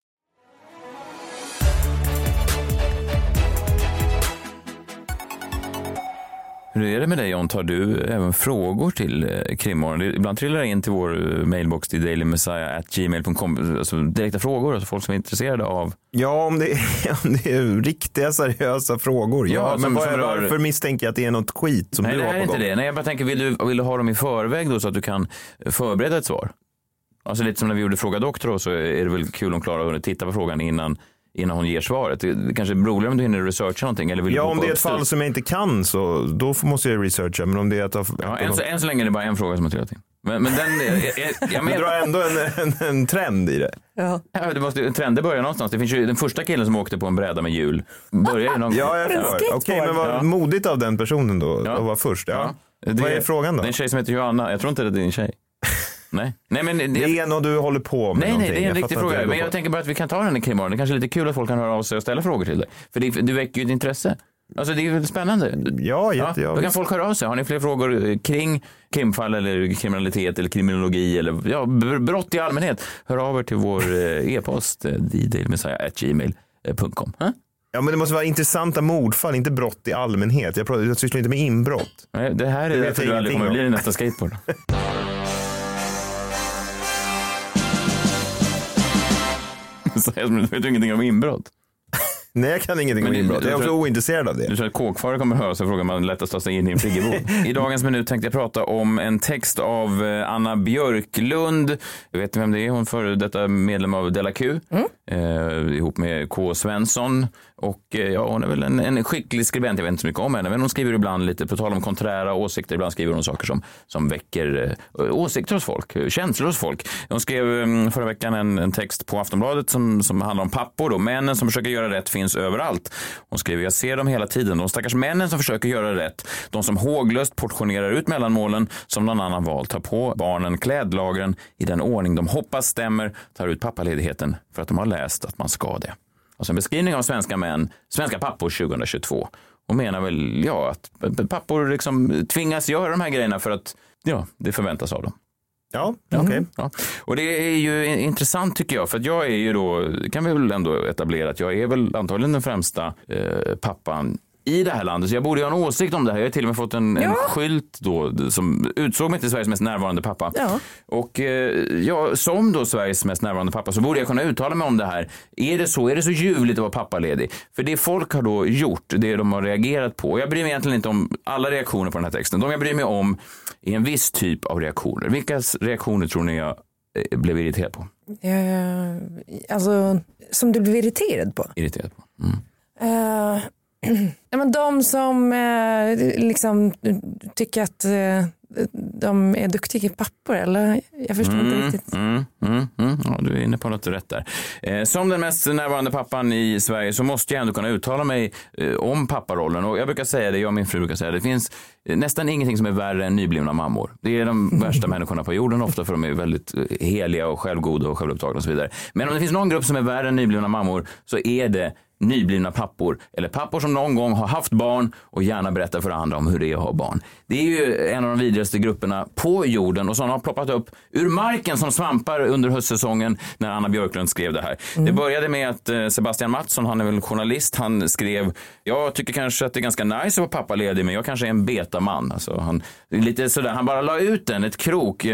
Hur 6.73 6.83
är 6.83 6.99
det 6.99 7.07
med 7.07 7.17
dig 7.17 7.29
John? 7.29 7.47
Tar 7.47 7.63
du 7.63 8.01
även 8.01 8.33
frågor 8.33 8.91
till 8.91 9.23
eh, 9.23 9.55
Krimmorgon? 9.55 9.99
Det- 9.99 10.05
Ibland 10.15 10.37
trillar 10.37 10.59
det 10.59 10.67
in 10.67 10.81
till 10.81 10.91
vår 10.91 11.39
eh, 11.39 11.45
mailbox 11.45 11.87
till 11.87 12.03
dailymessiah.gmail.com 12.05 13.75
alltså 13.79 14.01
direkta 14.03 14.39
frågor, 14.39 14.73
alltså 14.73 14.85
folk 14.87 15.03
som 15.03 15.11
är 15.11 15.15
intresserade 15.15 15.65
av. 15.65 15.93
Ja, 16.11 16.45
om 16.45 16.59
det, 16.59 16.71
är, 16.71 16.79
om 17.25 17.33
det 17.43 17.51
är 17.51 17.81
riktiga 17.83 18.31
seriösa 18.31 18.99
frågor. 18.99 19.47
Ja, 19.49 19.53
Ja, 19.53 19.77
men 19.77 19.93
vad, 19.93 20.03
som 20.03 20.13
rör- 20.13 20.41
varför 20.41 20.57
misstänker 20.57 21.05
jag 21.05 21.09
att 21.09 21.15
det 21.15 21.25
är 21.25 21.31
något 21.31 21.51
skit 21.51 21.95
som 21.95 22.03
Nej, 22.03 22.11
du 22.15 22.17
det 22.19 22.25
har 22.25 22.31
på 22.33 22.37
är 22.37 22.41
inte 22.41 22.53
gång? 22.53 22.61
det. 22.61 22.75
Nej, 22.75 22.85
jag 22.85 22.95
bara 22.95 23.05
tänker, 23.05 23.25
vill 23.25 23.39
du, 23.39 23.65
vill 23.67 23.77
du 23.77 23.83
ha 23.83 23.97
dem 23.97 24.09
i 24.09 24.15
förväg 24.15 24.69
då 24.69 24.79
så 24.79 24.87
att 24.87 24.93
du 24.93 25.01
kan 25.01 25.27
förbereda 25.65 26.17
ett 26.17 26.25
svar? 26.25 26.51
Alltså 27.23 27.43
lite 27.43 27.59
som 27.59 27.67
när 27.67 27.75
vi 27.75 27.81
gjorde 27.81 27.97
Fråga 27.97 28.19
doktor 28.19 28.57
så 28.57 28.71
är 28.71 29.03
det 29.03 29.09
väl 29.09 29.27
kul 29.31 29.53
om 29.53 29.61
Klara 29.61 29.77
har 29.77 29.85
hunnit 29.85 30.03
titta 30.03 30.25
på 30.25 30.31
frågan 30.33 30.61
innan, 30.61 30.97
innan 31.37 31.57
hon 31.57 31.67
ger 31.67 31.81
svaret. 31.81 32.19
Det 32.19 32.53
kanske 32.55 32.73
är 32.73 32.85
roligare 32.85 33.11
om 33.11 33.17
du 33.17 33.23
hinner 33.23 33.41
researcha 33.43 33.85
någonting. 33.85 34.11
Eller 34.11 34.23
vill 34.23 34.35
Ja, 34.35 34.43
du 34.43 34.47
om 34.49 34.57
det 34.59 34.67
är 34.67 34.71
ett 34.71 34.79
fall 34.79 34.99
det? 34.99 35.05
som 35.05 35.21
jag 35.21 35.27
inte 35.27 35.41
kan 35.41 35.85
så 35.85 36.21
då 36.21 36.53
måste 36.63 36.89
jag 36.89 37.03
researcha. 37.03 37.45
Men 37.45 37.57
om 37.57 37.69
det 37.69 37.77
är 37.79 37.83
att... 37.83 38.09
Ja, 38.21 38.37
än, 38.37 38.53
så, 38.53 38.61
än 38.61 38.79
så 38.79 38.87
länge 38.87 39.03
är 39.03 39.05
det 39.05 39.11
bara 39.11 39.23
en 39.23 39.37
fråga 39.37 39.55
som 39.55 39.65
har 39.65 39.69
trillat 39.71 39.91
in. 39.91 39.99
Men, 40.23 40.43
men 40.43 40.51
den... 40.55 40.79
Jag, 40.87 40.95
jag, 40.97 41.51
jag, 41.51 41.63
Men 41.63 41.77
du 41.79 41.85
har 41.85 41.93
ändå 41.93 42.19
en, 42.21 42.63
en, 42.67 42.87
en 42.87 43.05
trend 43.07 43.49
i 43.49 43.57
det. 43.59 43.71
Ja. 43.95 44.21
Ja, 44.31 44.53
det 44.53 44.59
måste, 44.59 44.91
trender 44.91 45.21
börjar 45.21 45.41
någonstans. 45.41 45.71
Det 45.71 45.79
finns 45.79 45.91
ju 45.93 46.05
den 46.05 46.15
första 46.15 46.43
killen 46.43 46.65
som 46.65 46.75
åkte 46.75 46.97
på 46.97 47.07
en 47.07 47.15
bräda 47.15 47.41
med 47.41 47.51
hjul. 47.51 47.83
Börjar 48.11 48.51
ju 48.53 48.57
någon... 48.57 48.75
Ja, 48.75 48.97
jag 48.97 49.11
förstår. 49.11 49.35
Okej, 49.55 49.61
skateboard. 49.61 49.87
men 49.87 49.95
vad 49.95 50.09
Ja. 50.15 50.23
modigt 50.23 50.65
av 50.65 50.77
den 50.79 50.97
personen 50.97 51.39
då 51.39 51.61
Ja. 51.65 51.71
att 51.71 51.83
vara 51.83 51.95
först. 51.95 52.27
Ja. 52.27 52.55
Det, 52.85 53.01
Vad 53.01 53.11
är 53.11 53.21
frågan 53.21 53.57
då? 53.57 53.61
Det 53.61 53.65
är 53.65 53.67
en 53.67 53.73
tjej 53.73 53.89
som 53.89 53.99
heter 53.99 54.13
Johanna. 54.13 54.51
Jag 54.51 54.59
tror 54.59 54.69
inte 54.69 54.83
det 54.83 54.87
är 54.89 54.91
din 54.91 55.11
tjej. 55.11 55.31
Nej, 56.11 56.33
nej 56.49 56.63
men... 56.63 56.77
Det 56.93 57.19
är 57.19 57.27
något 57.27 57.43
du 57.43 57.57
håller 57.57 57.79
på 57.79 58.13
med 58.13 58.19
Nej, 58.21 58.29
nej, 58.29 58.31
någonting. 58.31 58.55
det 58.55 58.65
är 58.65 58.69
en 58.69 58.75
riktig 58.75 58.99
fråga. 58.99 59.19
det 59.21 59.27
Men 59.27 59.37
jag 59.37 59.47
på. 59.47 59.51
tänker 59.51 59.69
bara 59.69 59.81
att 59.81 59.87
vi 59.87 59.95
kan 59.95 60.09
ta 60.09 60.23
den 60.23 60.37
i 60.37 60.41
krimmorgon. 60.41 60.71
Det 60.71 60.77
kanske 60.77 60.93
är 60.93 60.99
lite 60.99 61.07
kul 61.09 61.29
att 61.29 61.35
folk 61.35 61.49
kan 61.49 61.59
höra 61.59 61.71
av 61.73 61.83
sig 61.83 61.95
och 61.95 62.01
ställa 62.01 62.21
frågor 62.21 62.45
till 62.45 62.59
dig. 62.59 62.67
För 62.93 62.99
det, 62.99 63.09
du 63.09 63.33
väcker 63.33 63.61
ju 63.61 63.65
ett 63.65 63.71
intresse. 63.71 64.17
Alltså 64.57 64.73
det 64.73 64.87
är 64.87 64.93
väl 64.93 65.07
spännande. 65.07 65.53
Ja, 65.77 66.13
jätte, 66.13 66.41
ja, 66.41 66.49
då 66.49 66.55
kan 66.55 66.63
visst. 66.63 66.75
folk 66.75 66.89
höra 66.91 67.07
av 67.07 67.13
sig. 67.13 67.27
Har 67.27 67.35
ni 67.35 67.43
fler 67.45 67.59
frågor 67.59 68.05
eh, 68.09 68.17
kring 68.17 68.63
krimfall 68.93 69.33
eller 69.35 69.73
kriminalitet 69.73 70.39
eller 70.39 70.49
kriminologi 70.49 71.17
eller 71.19 71.31
ja, 71.45 71.63
br- 71.65 71.99
brott 71.99 72.35
i 72.35 72.39
allmänhet? 72.39 72.83
Hör 73.05 73.17
av 73.17 73.39
er 73.39 73.43
till 73.43 73.57
vår 73.57 73.81
eh, 73.95 74.33
e-post, 74.33 74.85
eh, 74.85 74.91
ddailymessiah.gmail.com. 74.91 77.13
Huh? 77.19 77.29
ja, 77.71 77.81
men 77.81 77.91
det 77.91 77.97
måste 77.97 78.13
vara 78.13 78.23
intressanta 78.23 78.81
mordfall, 78.81 79.35
inte 79.35 79.51
brott 79.51 79.87
i 79.87 79.93
allmänhet. 79.93 80.57
Jag, 80.57 80.67
pratar, 80.67 80.83
jag 80.83 80.97
sysslar 80.97 81.17
inte 81.17 81.29
med 81.29 81.39
inbrott. 81.39 82.07
Nej, 82.13 82.31
Det 82.35 82.47
här 82.47 82.69
är 82.69 82.77
vet 82.77 82.87
därför 82.87 83.05
du 83.11 83.17
aldrig 83.17 83.35
kommer 83.35 83.47
om. 83.47 83.53
bli 83.53 83.61
din 83.63 83.71
nästa 83.71 83.91
skateboard. 83.91 84.35
Så 90.01 90.11
jag 90.15 90.27
vet 90.29 90.61
du 90.61 90.69
ingenting 90.69 90.93
om 90.93 91.01
inbrott? 91.01 91.43
Nej, 92.33 92.49
jag 92.51 92.61
kan 92.61 92.79
ingenting 92.79 93.05
om 93.05 93.11
Men 93.11 93.19
inbrott. 93.19 93.43
Jag 93.43 93.51
är 93.51 93.55
också 93.55 93.67
tror- 93.67 93.79
ointresserad 93.81 94.27
av 94.27 94.37
Du 94.37 94.47
det. 94.47 94.55
tror 94.55 94.67
att 94.67 94.73
kåkfarare 94.73 95.19
kommer 95.19 95.35
höra 95.35 95.55
sig 95.55 95.63
och 95.63 95.69
fråga 95.69 95.81
om 95.81 95.87
man 95.87 96.05
lättast 96.05 96.31
tar 96.31 96.39
sig 96.39 96.53
in 96.53 96.67
i 96.67 96.71
en 96.71 96.79
friggebod. 96.79 97.29
I 97.45 97.53
dagens 97.53 97.83
minut 97.83 98.07
tänkte 98.07 98.25
jag 98.25 98.33
prata 98.33 98.63
om 98.63 98.99
en 98.99 99.19
text 99.19 99.59
av 99.59 100.05
eh, 100.05 100.31
Anna 100.31 100.55
Björklund. 100.55 101.77
Jag 102.11 102.19
vet 102.19 102.37
vem 102.37 102.51
det 102.51 102.59
är, 102.59 102.69
hon 102.69 102.85
före 102.85 103.15
detta 103.15 103.47
medlem 103.47 103.93
av 103.93 104.11
Della 104.11 104.31
Q. 104.31 104.59
Eh, 105.11 105.17
ihop 105.77 105.97
med 105.97 106.29
K. 106.29 106.53
Svensson. 106.55 107.27
Och 107.61 107.95
eh, 107.95 108.07
ja, 108.07 108.27
hon 108.31 108.43
är 108.43 108.47
väl 108.47 108.63
en, 108.63 108.79
en 108.79 109.03
skicklig 109.03 109.45
skribent, 109.45 109.79
jag 109.79 109.83
vet 109.83 109.91
inte 109.91 110.01
så 110.01 110.07
mycket 110.07 110.21
om 110.21 110.35
henne, 110.35 110.49
men 110.49 110.59
hon 110.59 110.69
skriver 110.69 110.93
ibland 110.93 111.25
lite, 111.25 111.47
på 111.47 111.57
tal 111.57 111.73
om 111.73 111.81
konträra 111.81 112.33
åsikter, 112.33 112.75
ibland 112.75 112.91
skriver 112.91 113.13
hon 113.13 113.23
saker 113.23 113.45
som, 113.45 113.63
som 113.87 114.07
väcker 114.07 114.75
eh, 114.99 115.15
åsikter 115.15 115.55
hos 115.55 115.63
folk, 115.63 115.95
eh, 115.95 116.07
känslor 116.07 116.47
hos 116.47 116.57
folk. 116.57 116.87
Hon 117.09 117.19
skrev 117.19 117.63
mm, 117.63 117.91
förra 117.91 118.05
veckan 118.05 118.33
en, 118.33 118.59
en 118.59 118.71
text 118.71 119.05
på 119.05 119.19
Aftonbladet 119.19 119.69
som, 119.69 120.03
som 120.03 120.21
handlar 120.21 120.43
om 120.43 120.49
pappor 120.49 120.89
då. 120.89 120.97
Männen 120.97 121.35
som 121.35 121.47
försöker 121.47 121.69
göra 121.69 121.89
rätt 121.89 122.09
finns 122.09 122.35
överallt. 122.35 122.93
Hon 123.29 123.39
skriver, 123.39 123.63
jag 123.63 123.73
ser 123.73 123.97
dem 123.97 124.07
hela 124.07 124.27
tiden. 124.27 124.57
De 124.57 124.69
stackars 124.69 124.93
männen 124.93 125.29
som 125.29 125.39
försöker 125.39 125.69
göra 125.69 125.95
rätt. 125.95 126.27
De 126.49 126.63
som 126.63 126.77
håglöst 126.77 127.35
portionerar 127.35 127.91
ut 127.91 128.07
mellanmålen 128.07 128.69
som 128.87 129.05
någon 129.05 129.19
annan 129.19 129.43
valt. 129.43 129.69
Tar 129.69 129.79
på 129.79 130.13
barnen 130.17 130.57
klädlagren 130.57 131.35
i 131.57 131.65
den 131.65 131.81
ordning 131.81 132.15
de 132.15 132.27
hoppas 132.27 132.67
stämmer. 132.67 133.15
Tar 133.37 133.47
ut 133.47 133.61
pappaledigheten 133.61 134.35
för 134.55 134.61
att 134.61 134.67
de 134.67 134.77
har 134.77 134.85
läst 134.85 135.25
att 135.25 135.37
man 135.37 135.49
ska 135.49 135.77
det. 135.77 135.93
Alltså 136.41 136.51
en 136.51 136.55
beskrivning 136.55 136.95
av 136.95 137.01
svenska 137.01 137.37
män, 137.37 137.69
svenska 137.89 138.19
pappor 138.19 138.49
2022. 138.49 139.27
Och 139.67 139.75
menar 139.75 140.01
väl, 140.01 140.43
ja, 140.45 140.71
att 140.71 141.29
pappor 141.29 141.69
liksom 141.69 142.25
tvingas 142.29 142.69
göra 142.69 142.91
de 142.91 143.01
här 143.01 143.09
grejerna 143.09 143.39
för 143.39 143.51
att, 143.51 143.75
ja, 144.03 144.27
det 144.37 144.51
förväntas 144.51 144.93
av 144.93 145.03
dem. 145.03 145.13
Ja, 145.73 145.95
okej. 146.15 146.45
Ja. 146.55 146.71
Och 147.01 147.15
det 147.15 147.21
är 147.21 147.57
ju 147.57 147.99
intressant 147.99 148.55
tycker 148.55 148.75
jag, 148.75 148.89
för 148.89 148.97
att 148.97 149.05
jag 149.05 149.25
är 149.25 149.35
ju 149.35 149.53
då, 149.53 149.93
kan 150.11 150.25
vi 150.25 150.33
väl 150.33 150.51
ändå 150.51 150.85
etablera 150.85 151.29
att 151.29 151.39
jag 151.39 151.53
är 151.53 151.67
väl 151.67 151.95
antagligen 151.95 152.31
den 152.31 152.41
främsta 152.41 152.93
eh, 153.07 153.55
pappan 153.55 154.17
i 154.45 154.63
det 154.63 154.71
här 154.71 154.83
landet. 154.83 155.09
Så 155.09 155.15
jag 155.15 155.23
borde 155.23 155.41
ju 155.41 155.47
ha 155.47 155.55
en 155.55 155.63
åsikt 155.63 155.93
om 155.93 156.05
det 156.05 156.11
här. 156.11 156.19
Jag 156.19 156.25
har 156.25 156.31
till 156.31 156.43
och 156.43 156.47
med 156.47 156.55
fått 156.55 156.73
en, 156.73 156.97
en 156.97 157.13
skylt 157.13 157.77
då 157.79 158.11
som 158.31 158.71
utsåg 158.75 159.11
mig 159.11 159.19
till 159.19 159.29
Sveriges 159.29 159.47
mest 159.47 159.61
närvarande 159.61 160.01
pappa. 160.01 160.31
Ja. 160.35 160.59
Och 160.85 161.19
eh, 161.19 161.51
ja, 161.81 162.15
som 162.15 162.51
då 162.51 162.65
Sveriges 162.65 163.05
mest 163.05 163.21
närvarande 163.21 163.51
pappa 163.51 163.71
så 163.71 163.81
borde 163.81 163.99
jag 163.99 164.07
kunna 164.07 164.21
uttala 164.21 164.55
mig 164.55 164.67
om 164.67 164.77
det 164.77 164.85
här. 164.85 165.09
Är 165.37 165.57
det 165.57 165.67
så? 165.67 165.89
Är 165.89 165.95
det 165.95 166.01
så 166.01 166.11
ljuvligt 166.11 166.59
att 166.59 166.61
vara 166.61 166.71
pappaledig? 166.71 167.31
För 167.55 167.63
det 167.63 167.77
folk 167.77 168.13
har 168.13 168.21
då 168.21 168.47
gjort, 168.47 168.93
det 168.97 169.15
de 169.15 169.33
har 169.33 169.41
reagerat 169.41 169.97
på. 169.97 170.19
Jag 170.19 170.29
bryr 170.29 170.41
mig 170.41 170.49
egentligen 170.51 170.75
inte 170.75 170.89
om 170.89 171.09
alla 171.23 171.51
reaktioner 171.51 171.91
på 171.91 171.97
den 171.97 172.05
här 172.05 172.11
texten. 172.11 172.39
De 172.39 172.51
jag 172.51 172.59
bryr 172.59 172.73
mig 172.73 172.85
om 172.85 173.17
är 173.61 173.75
en 173.75 173.83
viss 173.83 174.11
typ 174.11 174.45
av 174.45 174.59
reaktioner. 174.59 175.09
Vilka 175.09 175.39
reaktioner 175.61 176.07
tror 176.07 176.23
ni 176.23 176.37
jag 176.37 176.57
eh, 177.11 177.19
blev 177.19 177.39
irriterad 177.39 177.73
på. 177.73 177.87
Eh, 178.21 179.55
alltså, 179.55 179.99
som 180.31 180.51
du 180.51 180.59
blev 180.59 180.75
irriterad 180.75 181.35
på? 181.35 181.45
Irriterad 181.55 181.91
på. 181.95 182.03
Mm. 182.23 182.37
Eh, 182.81 183.41
ja, 184.29 184.37
men 184.37 184.51
de 184.51 184.83
som 184.83 185.33
eh, 185.33 185.97
liksom 186.17 186.73
tycker 187.35 187.61
att 187.61 187.85
eh, 187.85 188.25
de 188.99 189.35
är 189.35 189.47
duktiga 189.47 189.89
pappor 189.89 190.35
eller? 190.35 190.81
Jag 191.07 191.17
förstår 191.17 191.39
inte 191.39 191.67
riktigt. 191.67 191.93
Mm, 191.93 192.25
mm, 192.45 192.67
mm. 192.77 192.97
Ja, 193.05 193.17
du 193.21 193.33
är 193.33 193.41
inne 193.41 193.57
på 193.57 193.69
något 193.69 193.87
rätt 193.87 194.09
där. 194.09 194.25
Eh, 194.61 194.83
som 194.83 195.09
den 195.09 195.21
mest 195.21 195.47
närvarande 195.47 195.91
pappan 195.91 196.33
i 196.33 196.59
Sverige 196.59 196.93
så 196.93 197.03
måste 197.03 197.33
jag 197.33 197.41
ändå 197.41 197.53
kunna 197.53 197.69
uttala 197.69 198.03
mig 198.03 198.33
eh, 198.57 198.75
om 198.75 199.07
papparollen. 199.07 199.65
Och 199.65 199.77
jag 199.77 199.87
brukar 199.87 200.03
säga 200.03 200.31
det, 200.31 200.37
jag 200.37 200.47
och 200.47 200.53
min 200.53 200.65
fru 200.65 200.79
brukar 200.79 200.95
säga 200.95 201.11
det, 201.11 201.17
det 201.17 201.21
finns 201.21 201.51
eh, 201.85 201.97
nästan 201.97 202.29
ingenting 202.29 202.57
som 202.57 202.65
är 202.65 202.71
värre 202.71 203.05
än 203.05 203.15
nyblivna 203.15 203.53
mammor. 203.53 203.91
Det 204.01 204.19
är 204.19 204.25
de 204.25 204.59
värsta 204.59 204.87
människorna 204.93 205.23
på 205.23 205.33
jorden 205.33 205.61
ofta 205.61 205.85
för 205.85 205.93
de 205.93 206.03
är 206.03 206.13
väldigt 206.13 206.53
eh, 206.53 206.63
heliga 206.79 207.27
och 207.27 207.39
självgoda 207.39 207.89
och 207.89 207.97
självupptagna 207.97 208.37
och 208.37 208.43
så 208.43 208.49
vidare. 208.49 208.69
Men 208.93 209.07
om 209.07 209.13
det 209.13 209.19
finns 209.19 209.31
någon 209.31 209.49
grupp 209.49 209.65
som 209.65 209.75
är 209.75 209.81
värre 209.81 210.07
än 210.07 210.15
nyblivna 210.15 210.47
mammor 210.47 210.87
så 211.05 211.17
är 211.17 211.49
det 211.49 211.73
nyblivna 212.01 212.51
pappor 212.51 212.97
eller 213.17 213.27
pappor 213.27 213.59
som 213.59 213.73
någon 213.73 213.95
gång 213.95 214.13
har 214.13 214.27
haft 214.27 214.51
barn 214.51 214.91
och 214.99 215.23
gärna 215.23 215.51
berättar 215.51 215.81
för 215.81 215.89
andra 215.89 216.17
om 216.17 216.27
hur 216.27 216.39
det 216.39 216.51
är 216.51 216.57
att 216.57 216.63
ha 216.63 216.73
barn. 216.73 217.01
Det 217.27 217.39
är 217.39 217.43
ju 217.43 217.87
en 217.87 218.03
av 218.03 218.09
de 218.09 218.19
vidrigaste 218.19 218.59
grupperna 218.59 219.07
på 219.15 219.45
jorden 219.45 219.89
och 219.89 219.97
sådana 219.97 220.13
har 220.13 220.19
ploppat 220.19 220.49
upp 220.49 220.69
ur 220.91 221.09
marken 221.09 221.57
som 221.57 221.71
svampar 221.71 222.19
under 222.19 222.49
höstsäsongen 222.49 223.17
när 223.37 223.49
Anna 223.49 223.69
Björklund 223.69 224.09
skrev 224.09 224.33
det 224.33 224.41
här. 224.41 224.57
Det 224.85 224.91
började 224.91 225.27
med 225.27 225.49
att 225.49 225.69
eh, 225.69 225.87
Sebastian 225.87 226.31
Mattsson, 226.31 226.65
han 226.65 226.81
är 226.81 226.85
väl 226.85 227.01
journalist, 227.01 227.55
han 227.55 227.89
skrev 227.89 228.33
jag 228.63 228.95
tycker 228.95 229.13
kanske 229.13 229.45
att 229.45 229.53
det 229.53 229.59
är 229.59 229.61
ganska 229.61 229.83
nice 229.83 230.07
att 230.07 230.17
vara 230.17 230.43
pappaledig 230.43 230.85
men 230.85 230.93
jag 230.93 231.05
kanske 231.05 231.25
är 231.25 231.29
en 231.29 231.45
betaman. 231.45 232.11
Alltså 232.11 232.39
han, 232.39 232.63
lite 232.89 233.29
sådär, 233.29 233.49
han 233.49 233.65
bara 233.65 233.81
la 233.81 233.99
ut 233.99 234.27
den, 234.27 234.43
ett 234.43 234.57
krok, 234.57 235.05
eh, 235.05 235.11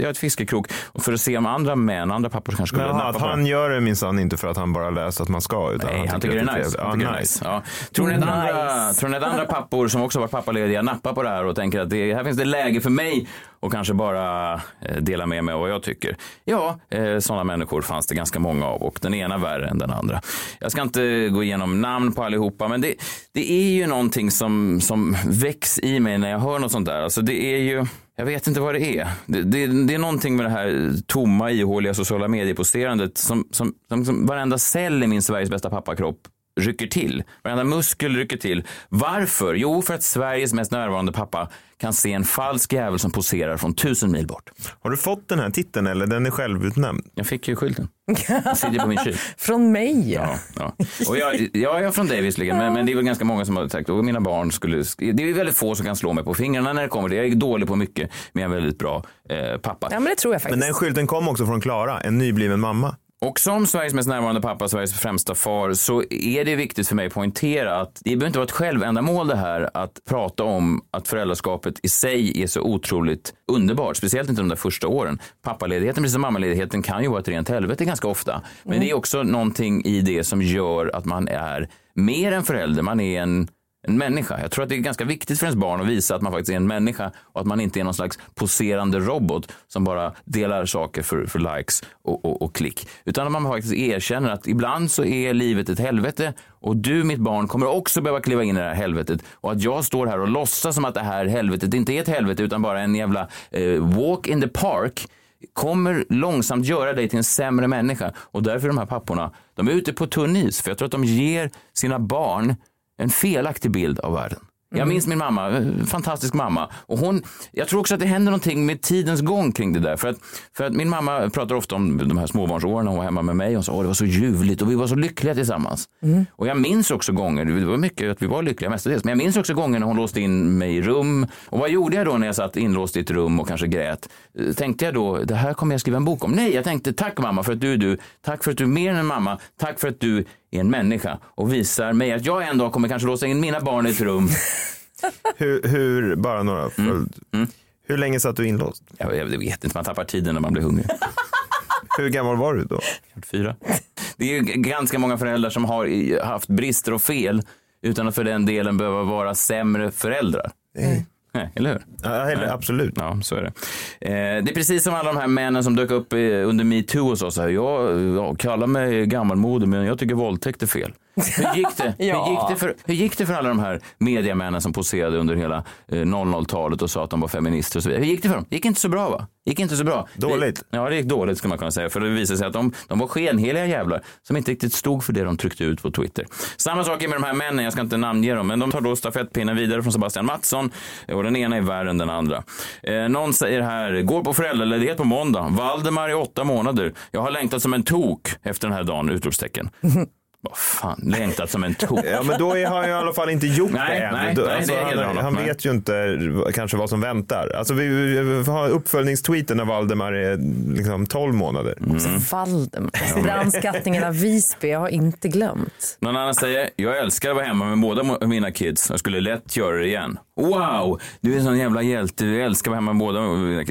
ja 0.00 0.10
ett 0.10 0.18
fiskekrok 0.18 0.66
för 0.98 1.12
att 1.12 1.20
se 1.20 1.38
om 1.38 1.46
andra 1.46 1.76
män, 1.76 2.10
andra 2.10 2.30
pappor 2.30 2.52
kanske 2.52 2.76
skulle 2.76 2.92
nappa 2.92 3.08
att 3.08 3.18
på 3.18 3.26
han 3.26 3.46
gör 3.46 3.70
det 3.70 3.80
minsann 3.80 4.18
inte 4.18 4.36
för 4.36 4.48
att 4.48 4.56
han 4.56 4.72
bara 4.72 4.90
läst 4.90 5.20
att 5.20 5.28
man 5.28 5.40
ska. 5.40 5.72
Utan 5.72 5.89
Nej, 5.92 6.06
han 6.06 6.20
tycker 6.20 6.44
det 6.44 6.52
är 6.52 6.58
nice. 6.58 6.76
Ja, 6.78 6.88
Han 6.88 7.00
är 7.00 7.20
nice. 7.20 7.40
Ja. 7.44 7.62
Tror, 7.94 8.08
ni 8.08 8.14
att 8.14 8.22
andra, 8.22 8.92
tror 8.92 9.08
ni 9.08 9.16
att 9.16 9.22
andra 9.22 9.44
pappor 9.44 9.88
som 9.88 10.02
också 10.02 10.20
varit 10.20 10.30
pappalediga 10.30 10.82
nappar 10.82 11.12
på 11.12 11.22
det 11.22 11.28
här 11.28 11.44
och 11.44 11.56
tänker 11.56 11.80
att 11.80 11.90
det, 11.90 12.14
här 12.14 12.24
finns 12.24 12.36
det 12.36 12.44
läge 12.44 12.80
för 12.80 12.90
mig 12.90 13.28
och 13.60 13.72
kanske 13.72 13.94
bara 13.94 14.54
eh, 14.54 14.96
dela 15.00 15.26
med 15.26 15.44
mig 15.44 15.54
av 15.54 15.60
vad 15.60 15.70
jag 15.70 15.82
tycker? 15.82 16.16
Ja, 16.44 16.78
eh, 16.90 17.18
sådana 17.18 17.44
människor 17.44 17.82
fanns 17.82 18.06
det 18.06 18.14
ganska 18.14 18.38
många 18.38 18.66
av 18.66 18.82
och 18.82 18.98
den 19.02 19.14
ena 19.14 19.38
värre 19.38 19.68
än 19.68 19.78
den 19.78 19.90
andra. 19.90 20.20
Jag 20.60 20.72
ska 20.72 20.82
inte 20.82 21.28
gå 21.28 21.42
igenom 21.42 21.80
namn 21.80 22.12
på 22.12 22.24
allihopa, 22.24 22.68
men 22.68 22.80
det, 22.80 22.94
det 23.32 23.52
är 23.52 23.70
ju 23.70 23.86
någonting 23.86 24.30
som, 24.30 24.80
som 24.80 25.16
väcks 25.26 25.78
i 25.78 26.00
mig 26.00 26.18
när 26.18 26.30
jag 26.30 26.38
hör 26.38 26.58
något 26.58 26.72
sånt 26.72 26.86
där. 26.86 27.02
Alltså 27.02 27.22
det 27.22 27.44
är 27.54 27.58
ju 27.58 27.86
jag 28.16 28.24
vet 28.26 28.46
inte 28.46 28.60
vad 28.60 28.74
det 28.74 28.98
är. 28.98 29.08
Det, 29.26 29.42
det, 29.42 29.86
det 29.86 29.94
är 29.94 29.98
någonting 29.98 30.36
med 30.36 30.46
det 30.46 30.50
här 30.50 30.92
tomma, 31.06 31.50
ihåliga 31.50 31.94
sociala 31.94 32.28
medieposterandet 32.28 33.18
som, 33.18 33.48
som, 33.50 33.74
som, 33.88 34.04
som 34.04 34.26
varenda 34.26 34.58
cell 34.58 35.02
i 35.02 35.06
min 35.06 35.22
Sveriges 35.22 35.50
bästa 35.50 35.70
pappakropp 35.70 36.18
rycker 36.60 36.86
till. 36.86 37.22
Varenda 37.44 37.64
muskel 37.64 38.16
rycker 38.16 38.36
till. 38.36 38.64
Varför? 38.88 39.54
Jo, 39.54 39.82
för 39.82 39.94
att 39.94 40.02
Sveriges 40.02 40.52
mest 40.52 40.72
närvarande 40.72 41.12
pappa 41.12 41.48
kan 41.80 41.92
se 41.92 42.12
en 42.12 42.24
falsk 42.24 42.72
jävel 42.72 42.98
som 42.98 43.10
poserar 43.10 43.56
från 43.56 43.74
tusen 43.74 44.12
mil 44.12 44.26
bort. 44.26 44.50
Har 44.82 44.90
du 44.90 44.96
fått 44.96 45.28
den 45.28 45.38
här 45.38 45.50
titeln 45.50 45.86
eller 45.86 46.06
den 46.06 46.26
är 46.26 46.30
självutnämnd? 46.30 47.04
Jag 47.14 47.26
fick 47.26 47.48
ju 47.48 47.56
skylten. 47.56 47.88
Den 48.44 48.56
sitter 48.56 48.78
på 48.78 48.88
min 48.88 48.98
kyl. 48.98 49.14
Från 49.36 49.72
mig? 49.72 50.12
Ja, 50.12 50.34
ja. 50.56 50.74
Och 51.08 51.18
jag, 51.18 51.48
jag 51.52 51.84
är 51.84 51.90
från 51.90 52.06
dig 52.06 52.20
visserligen, 52.20 52.58
men, 52.58 52.72
men 52.72 52.86
det 52.86 52.92
är 52.92 52.96
väl 52.96 53.04
ganska 53.04 53.24
många 53.24 53.44
som 53.44 53.56
har 53.56 53.68
sagt 53.68 53.88
och 53.88 54.04
mina 54.04 54.20
barn 54.20 54.52
skulle... 54.52 54.84
Det 54.98 55.22
är 55.22 55.34
väldigt 55.34 55.56
få 55.56 55.74
som 55.74 55.86
kan 55.86 55.96
slå 55.96 56.12
mig 56.12 56.24
på 56.24 56.34
fingrarna 56.34 56.72
när 56.72 56.82
det 56.82 56.88
kommer. 56.88 57.10
Jag 57.10 57.26
är 57.26 57.34
dålig 57.34 57.68
på 57.68 57.76
mycket, 57.76 58.10
men 58.32 58.42
jag 58.42 58.52
är 58.52 58.56
en 58.56 58.62
väldigt 58.62 58.78
bra 58.78 59.04
eh, 59.28 59.58
pappa. 59.60 59.88
Ja, 59.90 60.00
men 60.00 60.10
det 60.10 60.16
tror 60.16 60.34
jag 60.34 60.42
faktiskt. 60.42 60.58
Men 60.58 60.66
den 60.66 60.74
skylten 60.74 61.06
kom 61.06 61.28
också 61.28 61.46
från 61.46 61.60
Klara, 61.60 62.00
en 62.00 62.18
nybliven 62.18 62.60
mamma. 62.60 62.96
Och 63.26 63.40
som 63.40 63.66
Sveriges 63.66 63.94
mest 63.94 64.08
närvarande 64.08 64.40
pappa, 64.40 64.68
Sveriges 64.68 65.00
främsta 65.00 65.34
far, 65.34 65.72
så 65.72 66.02
är 66.10 66.44
det 66.44 66.56
viktigt 66.56 66.88
för 66.88 66.94
mig 66.94 67.06
att 67.06 67.12
poängtera 67.12 67.80
att 67.80 68.00
det 68.04 68.10
behöver 68.10 68.26
inte 68.26 68.38
vara 68.38 68.44
ett 68.44 68.50
självändamål 68.50 69.28
det 69.28 69.36
här 69.36 69.70
att 69.74 70.00
prata 70.08 70.44
om 70.44 70.84
att 70.90 71.08
föräldraskapet 71.08 71.74
i 71.82 71.88
sig 71.88 72.42
är 72.42 72.46
så 72.46 72.60
otroligt 72.60 73.34
underbart, 73.52 73.96
speciellt 73.96 74.28
inte 74.28 74.42
de 74.42 74.48
där 74.48 74.56
första 74.56 74.88
åren. 74.88 75.18
Pappaledigheten, 75.42 76.02
precis 76.02 76.12
som 76.12 76.22
mammaledigheten, 76.22 76.82
kan 76.82 77.02
ju 77.02 77.08
vara 77.08 77.20
ett 77.20 77.28
rent 77.28 77.48
helvete 77.48 77.84
ganska 77.84 78.08
ofta. 78.08 78.42
Men 78.62 78.80
det 78.80 78.90
är 78.90 78.94
också 78.94 79.22
någonting 79.22 79.84
i 79.84 80.00
det 80.00 80.24
som 80.24 80.42
gör 80.42 80.96
att 80.96 81.04
man 81.04 81.28
är 81.28 81.68
mer 81.94 82.32
än 82.32 82.42
förälder, 82.42 82.82
man 82.82 83.00
är 83.00 83.22
en 83.22 83.48
en 83.82 83.98
människa. 83.98 84.40
Jag 84.40 84.50
tror 84.50 84.62
att 84.62 84.68
det 84.68 84.74
är 84.74 84.78
ganska 84.78 85.04
viktigt 85.04 85.38
för 85.38 85.46
ens 85.46 85.56
barn 85.56 85.80
att 85.80 85.86
visa 85.86 86.14
att 86.14 86.22
man 86.22 86.32
faktiskt 86.32 86.50
är 86.50 86.56
en 86.56 86.66
människa 86.66 87.12
och 87.32 87.40
att 87.40 87.46
man 87.46 87.60
inte 87.60 87.80
är 87.80 87.84
någon 87.84 87.94
slags 87.94 88.18
poserande 88.34 88.98
robot 88.98 89.52
som 89.68 89.84
bara 89.84 90.12
delar 90.24 90.66
saker 90.66 91.02
för, 91.02 91.26
för 91.26 91.38
likes 91.38 91.82
och, 92.02 92.24
och, 92.24 92.42
och 92.42 92.54
klick. 92.54 92.88
Utan 93.04 93.26
att 93.26 93.32
man 93.32 93.44
faktiskt 93.44 93.74
erkänner 93.74 94.30
att 94.30 94.46
ibland 94.46 94.90
så 94.90 95.04
är 95.04 95.34
livet 95.34 95.68
ett 95.68 95.78
helvete 95.78 96.32
och 96.48 96.76
du, 96.76 97.04
mitt 97.04 97.18
barn, 97.20 97.48
kommer 97.48 97.66
också 97.66 98.00
behöva 98.00 98.20
kliva 98.20 98.44
in 98.44 98.56
i 98.56 98.60
det 98.60 98.66
här 98.66 98.74
helvetet. 98.74 99.22
Och 99.34 99.52
att 99.52 99.62
jag 99.62 99.84
står 99.84 100.06
här 100.06 100.20
och 100.20 100.28
låtsas 100.28 100.74
som 100.74 100.84
att 100.84 100.94
det 100.94 101.00
här 101.00 101.26
helvetet 101.26 101.74
inte 101.74 101.92
är 101.92 102.00
ett 102.00 102.08
helvete 102.08 102.42
utan 102.42 102.62
bara 102.62 102.80
en 102.80 102.94
jävla 102.94 103.28
eh, 103.50 103.96
walk 103.96 104.26
in 104.26 104.40
the 104.40 104.48
park 104.48 105.08
kommer 105.52 106.04
långsamt 106.08 106.66
göra 106.66 106.92
dig 106.92 107.08
till 107.08 107.16
en 107.16 107.24
sämre 107.24 107.68
människa. 107.68 108.12
Och 108.16 108.42
därför 108.42 108.66
är 108.66 108.68
de 108.68 108.78
här 108.78 108.86
papporna, 108.86 109.30
de 109.54 109.68
är 109.68 109.72
ute 109.72 109.92
på 109.92 110.06
tunn 110.06 110.36
is. 110.36 110.62
För 110.62 110.70
jag 110.70 110.78
tror 110.78 110.86
att 110.86 110.92
de 110.92 111.04
ger 111.04 111.50
sina 111.72 111.98
barn 111.98 112.56
en 113.00 113.10
felaktig 113.10 113.70
bild 113.70 113.98
av 114.00 114.12
världen. 114.12 114.38
Jag 114.74 114.88
minns 114.88 115.06
min 115.06 115.18
mamma, 115.18 115.46
en 115.46 115.86
fantastisk 115.86 116.34
mamma. 116.34 116.70
Och 116.74 116.98
hon, 116.98 117.22
jag 117.52 117.68
tror 117.68 117.80
också 117.80 117.94
att 117.94 118.00
det 118.00 118.06
händer 118.06 118.30
någonting 118.30 118.66
med 118.66 118.80
tidens 118.82 119.20
gång 119.20 119.52
kring 119.52 119.72
det 119.72 119.80
där. 119.80 119.96
För 119.96 120.08
att, 120.08 120.16
för 120.56 120.64
att 120.64 120.72
min 120.72 120.88
mamma 120.88 121.30
pratar 121.30 121.54
ofta 121.54 121.74
om 121.74 122.08
de 122.08 122.18
här 122.18 122.26
småbarnsåren 122.26 122.84
när 122.84 122.90
hon 122.90 122.98
var 122.98 123.04
hemma 123.04 123.22
med 123.22 123.36
mig. 123.36 123.54
Hon 123.54 123.64
sa 123.64 123.72
att 123.72 123.80
det 123.82 123.86
var 123.86 123.94
så 123.94 124.04
ljuvligt 124.04 124.62
och 124.62 124.70
vi 124.70 124.74
var 124.74 124.86
så 124.86 124.94
lyckliga 124.94 125.34
tillsammans. 125.34 125.88
Och 126.32 126.46
jag 126.46 126.60
minns 126.60 126.90
också 126.90 127.12
gånger, 127.12 127.44
det 127.44 127.64
var 127.64 127.76
mycket 127.76 128.10
att 128.10 128.22
vi 128.22 128.26
var 128.26 128.42
lyckliga 128.42 128.70
mestadels, 128.70 129.04
men 129.04 129.10
jag 129.10 129.18
minns 129.24 129.36
också 129.36 129.54
gånger 129.54 129.78
när 129.78 129.86
hon 129.86 129.96
låste 129.96 130.20
in 130.20 130.58
mig 130.58 130.76
i 130.76 130.82
rum. 130.82 131.26
Och 131.46 131.58
vad 131.58 131.70
gjorde 131.70 131.96
jag 131.96 132.06
då 132.06 132.18
när 132.18 132.26
jag 132.26 132.36
satt 132.36 132.56
inlåst 132.56 132.96
i 132.96 133.00
ett 133.00 133.10
rum 133.10 133.40
och 133.40 133.48
kanske 133.48 133.66
grät? 133.66 134.08
Eh, 134.38 134.52
Tänkte 134.54 134.84
jag 134.84 134.94
då, 134.94 135.18
det 135.24 135.34
här 135.34 135.54
kommer 135.54 135.74
jag 135.74 135.80
skriva 135.80 135.96
en 135.96 136.04
bok 136.04 136.24
om? 136.24 136.32
Nej, 136.32 136.54
jag 136.54 136.64
tänkte 136.64 136.92
tack 136.92 137.18
mamma 137.18 137.42
för 137.42 137.52
att 137.52 137.60
du 137.60 137.72
är 137.72 137.76
du. 137.76 137.98
Tack 138.24 138.44
för 138.44 138.50
att 138.50 138.56
du 138.56 138.64
är 138.64 138.68
mer 138.68 138.90
än 138.90 138.96
en 138.96 139.06
mamma. 139.06 139.38
Tack 139.60 139.80
för 139.80 139.88
att 139.88 140.00
du 140.00 140.24
är 140.50 140.60
en 140.60 140.70
människa 140.70 141.18
och 141.24 141.52
visar 141.52 141.92
mig 141.92 142.12
att 142.12 142.26
jag 142.26 142.48
en 142.48 142.58
dag 142.58 142.72
kommer 142.72 142.88
kanske 142.88 143.06
låsa 143.06 143.26
in 143.26 143.40
mina 143.40 143.60
barn 143.60 143.86
i 143.86 143.90
ett 143.90 144.00
rum. 144.00 144.28
Hur, 145.36 145.62
hur 145.62 146.16
bara 146.16 146.42
några 146.42 146.70
följd. 146.70 147.16
Mm. 147.32 147.48
Hur 147.86 147.98
länge 147.98 148.20
satt 148.20 148.36
du 148.36 148.46
inlåst? 148.46 148.82
Jag, 148.98 149.16
jag 149.16 149.26
vet 149.26 149.64
inte, 149.64 149.76
man 149.76 149.84
tappar 149.84 150.04
tiden 150.04 150.34
när 150.34 150.40
man 150.40 150.52
blir 150.52 150.62
hungrig. 150.62 150.86
Hur 151.98 152.08
gammal 152.08 152.36
var 152.36 152.54
du 152.54 152.64
då? 152.64 152.80
Fyra. 153.30 153.56
Det 154.16 154.36
är 154.36 154.40
ganska 154.42 154.98
många 154.98 155.18
föräldrar 155.18 155.50
som 155.50 155.64
har 155.64 156.22
haft 156.24 156.48
brister 156.48 156.92
och 156.92 157.02
fel 157.02 157.42
utan 157.82 158.08
att 158.08 158.14
för 158.14 158.24
den 158.24 158.46
delen 158.46 158.76
behöva 158.76 159.02
vara 159.02 159.34
sämre 159.34 159.90
föräldrar. 159.90 160.52
Nej. 160.74 161.06
Nej, 161.32 161.50
eller 161.54 161.70
hur? 161.70 161.82
Ja, 162.02 162.30
eller, 162.30 162.46
absolut. 162.46 162.94
Ja, 162.96 163.18
så 163.22 163.36
är 163.36 163.42
det. 163.42 163.52
Eh, 164.00 164.44
det 164.44 164.50
är 164.50 164.54
precis 164.54 164.82
som 164.84 164.94
alla 164.94 165.12
de 165.12 165.18
här 165.18 165.26
männen 165.26 165.64
som 165.64 165.76
dök 165.76 165.90
upp 165.90 166.12
eh, 166.12 166.18
under 166.18 166.64
metoo 166.64 167.10
och 167.10 167.18
sa 167.18 167.30
så 167.30 167.42
här, 167.42 167.48
jag, 167.48 168.00
jag 168.00 168.38
kallar 168.38 168.66
mig 168.66 169.06
gammalmodig 169.06 169.68
men 169.68 169.84
jag 169.84 169.98
tycker 169.98 170.14
våldtäkt 170.14 170.62
är 170.62 170.66
fel. 170.66 170.92
Hur 171.36 171.56
gick 171.56 171.76
det? 171.76 171.94
Ja. 171.98 172.24
hur, 172.24 172.32
gick 172.32 172.48
det 172.48 172.56
för, 172.56 172.74
hur 172.84 172.94
gick 172.94 173.18
det 173.18 173.26
för 173.26 173.34
alla 173.34 173.48
de 173.48 173.58
här 173.58 173.80
mediamännen 173.98 174.60
som 174.60 174.72
poserade 174.72 175.18
under 175.18 175.34
hela 175.34 175.64
eh, 175.88 175.94
00-talet 175.94 176.82
och 176.82 176.90
sa 176.90 177.04
att 177.04 177.10
de 177.10 177.20
var 177.20 177.28
feminister 177.28 177.78
och 177.78 177.82
så 177.82 177.88
vidare? 177.88 178.04
Hur 178.04 178.10
gick 178.10 178.22
det 178.22 178.28
för 178.28 178.34
dem? 178.34 178.46
gick 178.50 178.64
inte 178.64 178.80
så 178.80 178.88
bra 178.88 179.10
va? 179.10 179.26
gick 179.44 179.60
inte 179.60 179.76
så 179.76 179.84
bra. 179.84 180.08
Dåligt. 180.14 180.56
Det, 180.70 180.76
ja, 180.76 180.88
det 180.88 180.96
gick 180.96 181.06
dåligt 181.06 181.38
skulle 181.38 181.48
man 181.48 181.58
kunna 181.58 181.70
säga. 181.70 181.90
För 181.90 182.00
det 182.00 182.08
visade 182.08 182.38
sig 182.38 182.46
att 182.46 182.52
de, 182.52 182.72
de 182.88 182.98
var 182.98 183.06
skenheliga 183.06 183.66
jävlar 183.66 184.02
som 184.22 184.36
inte 184.36 184.50
riktigt 184.50 184.74
stod 184.74 185.04
för 185.04 185.12
det 185.12 185.24
de 185.24 185.36
tryckte 185.36 185.64
ut 185.64 185.82
på 185.82 185.90
Twitter. 185.90 186.26
Samma 186.56 186.84
sak 186.84 187.02
är 187.02 187.08
med 187.08 187.16
de 187.16 187.24
här 187.24 187.34
männen, 187.34 187.64
jag 187.64 187.72
ska 187.72 187.82
inte 187.82 187.96
namnge 187.96 188.34
dem, 188.34 188.46
men 188.46 188.58
de 188.58 188.70
tar 188.70 188.80
då 188.80 188.96
stafettpinnen 188.96 189.56
vidare 189.56 189.82
från 189.82 189.92
Sebastian 189.92 190.26
Mattsson 190.26 190.70
och 191.12 191.22
den 191.22 191.36
ena 191.36 191.56
är 191.56 191.60
värre 191.60 191.90
än 191.90 191.98
den 191.98 192.10
andra. 192.10 192.42
Eh, 192.82 193.08
någon 193.08 193.32
säger 193.32 193.60
här, 193.60 194.02
går 194.02 194.24
på 194.24 194.34
föräldraledighet 194.34 194.96
på 194.96 195.04
måndag, 195.04 195.48
Valdemar 195.50 196.10
i 196.10 196.14
åtta 196.14 196.44
månader. 196.44 196.92
Jag 197.10 197.20
har 197.20 197.30
längtat 197.30 197.62
som 197.62 197.74
en 197.74 197.82
tok 197.82 198.28
efter 198.42 198.68
den 198.68 198.76
här 198.76 198.84
dagen, 198.84 199.08
utropstecken. 199.08 199.70
Vad 200.42 200.56
fan, 200.56 201.00
längtat 201.04 201.50
som 201.50 201.64
en 201.64 201.74
tok. 201.74 202.00
Ja, 202.12 202.22
men 202.22 202.38
då 202.38 202.48
har 202.50 202.66
han 202.76 202.84
ju 202.84 202.90
i 202.90 202.94
alla 202.94 203.12
fall 203.12 203.30
inte 203.30 203.46
gjort 203.46 203.70
Nej, 203.72 204.00
det 204.00 204.06
än. 204.06 204.14
nej, 204.14 204.34
Då- 204.34 204.42
nej, 204.42 204.56
alltså, 204.56 204.72
det 204.74 204.80
han, 204.96 204.98
honom. 205.06 205.24
han 205.24 205.36
vet 205.36 205.66
ju 205.66 205.70
inte 205.70 206.18
kanske 206.54 206.76
vad 206.76 206.88
som 206.90 207.00
väntar. 207.00 207.52
Alltså, 207.58 207.74
vi, 207.74 207.86
vi, 207.88 208.22
vi 208.22 208.50
har 208.50 208.68
uppföljningstweeten 208.68 209.56
när 209.56 209.64
Valdemar 209.64 210.12
är 210.12 210.36
liksom 210.76 211.06
12 211.06 211.34
månader. 211.34 211.74
Mm. 211.86 211.98
Valdemar. 212.32 212.90
Alltså, 213.00 213.20
Brandskattningen 213.22 214.04
av 214.04 214.14
Visby, 214.20 214.68
jag 214.70 214.80
har 214.80 214.88
inte 214.88 215.28
glömt. 215.28 215.96
Någon 216.00 216.16
annan 216.16 216.34
säger, 216.34 216.70
jag 216.76 216.98
älskar 216.98 217.30
att 217.30 217.36
vara 217.36 217.46
hemma 217.46 217.64
med 217.64 217.80
båda 217.80 218.26
mina 218.26 218.50
kids. 218.50 218.90
Jag 218.90 218.98
skulle 218.98 219.20
lätt 219.20 219.56
göra 219.56 219.76
det 219.76 219.86
igen. 219.86 220.18
Wow, 220.40 221.00
du 221.20 221.32
är 221.32 221.38
en 221.38 221.44
sån 221.44 221.58
jävla 221.58 221.82
hjälte. 221.82 222.24
Du 222.24 222.42
älskar 222.42 222.72
hemma 222.74 222.92
med 222.92 223.00
båda. 223.00 223.20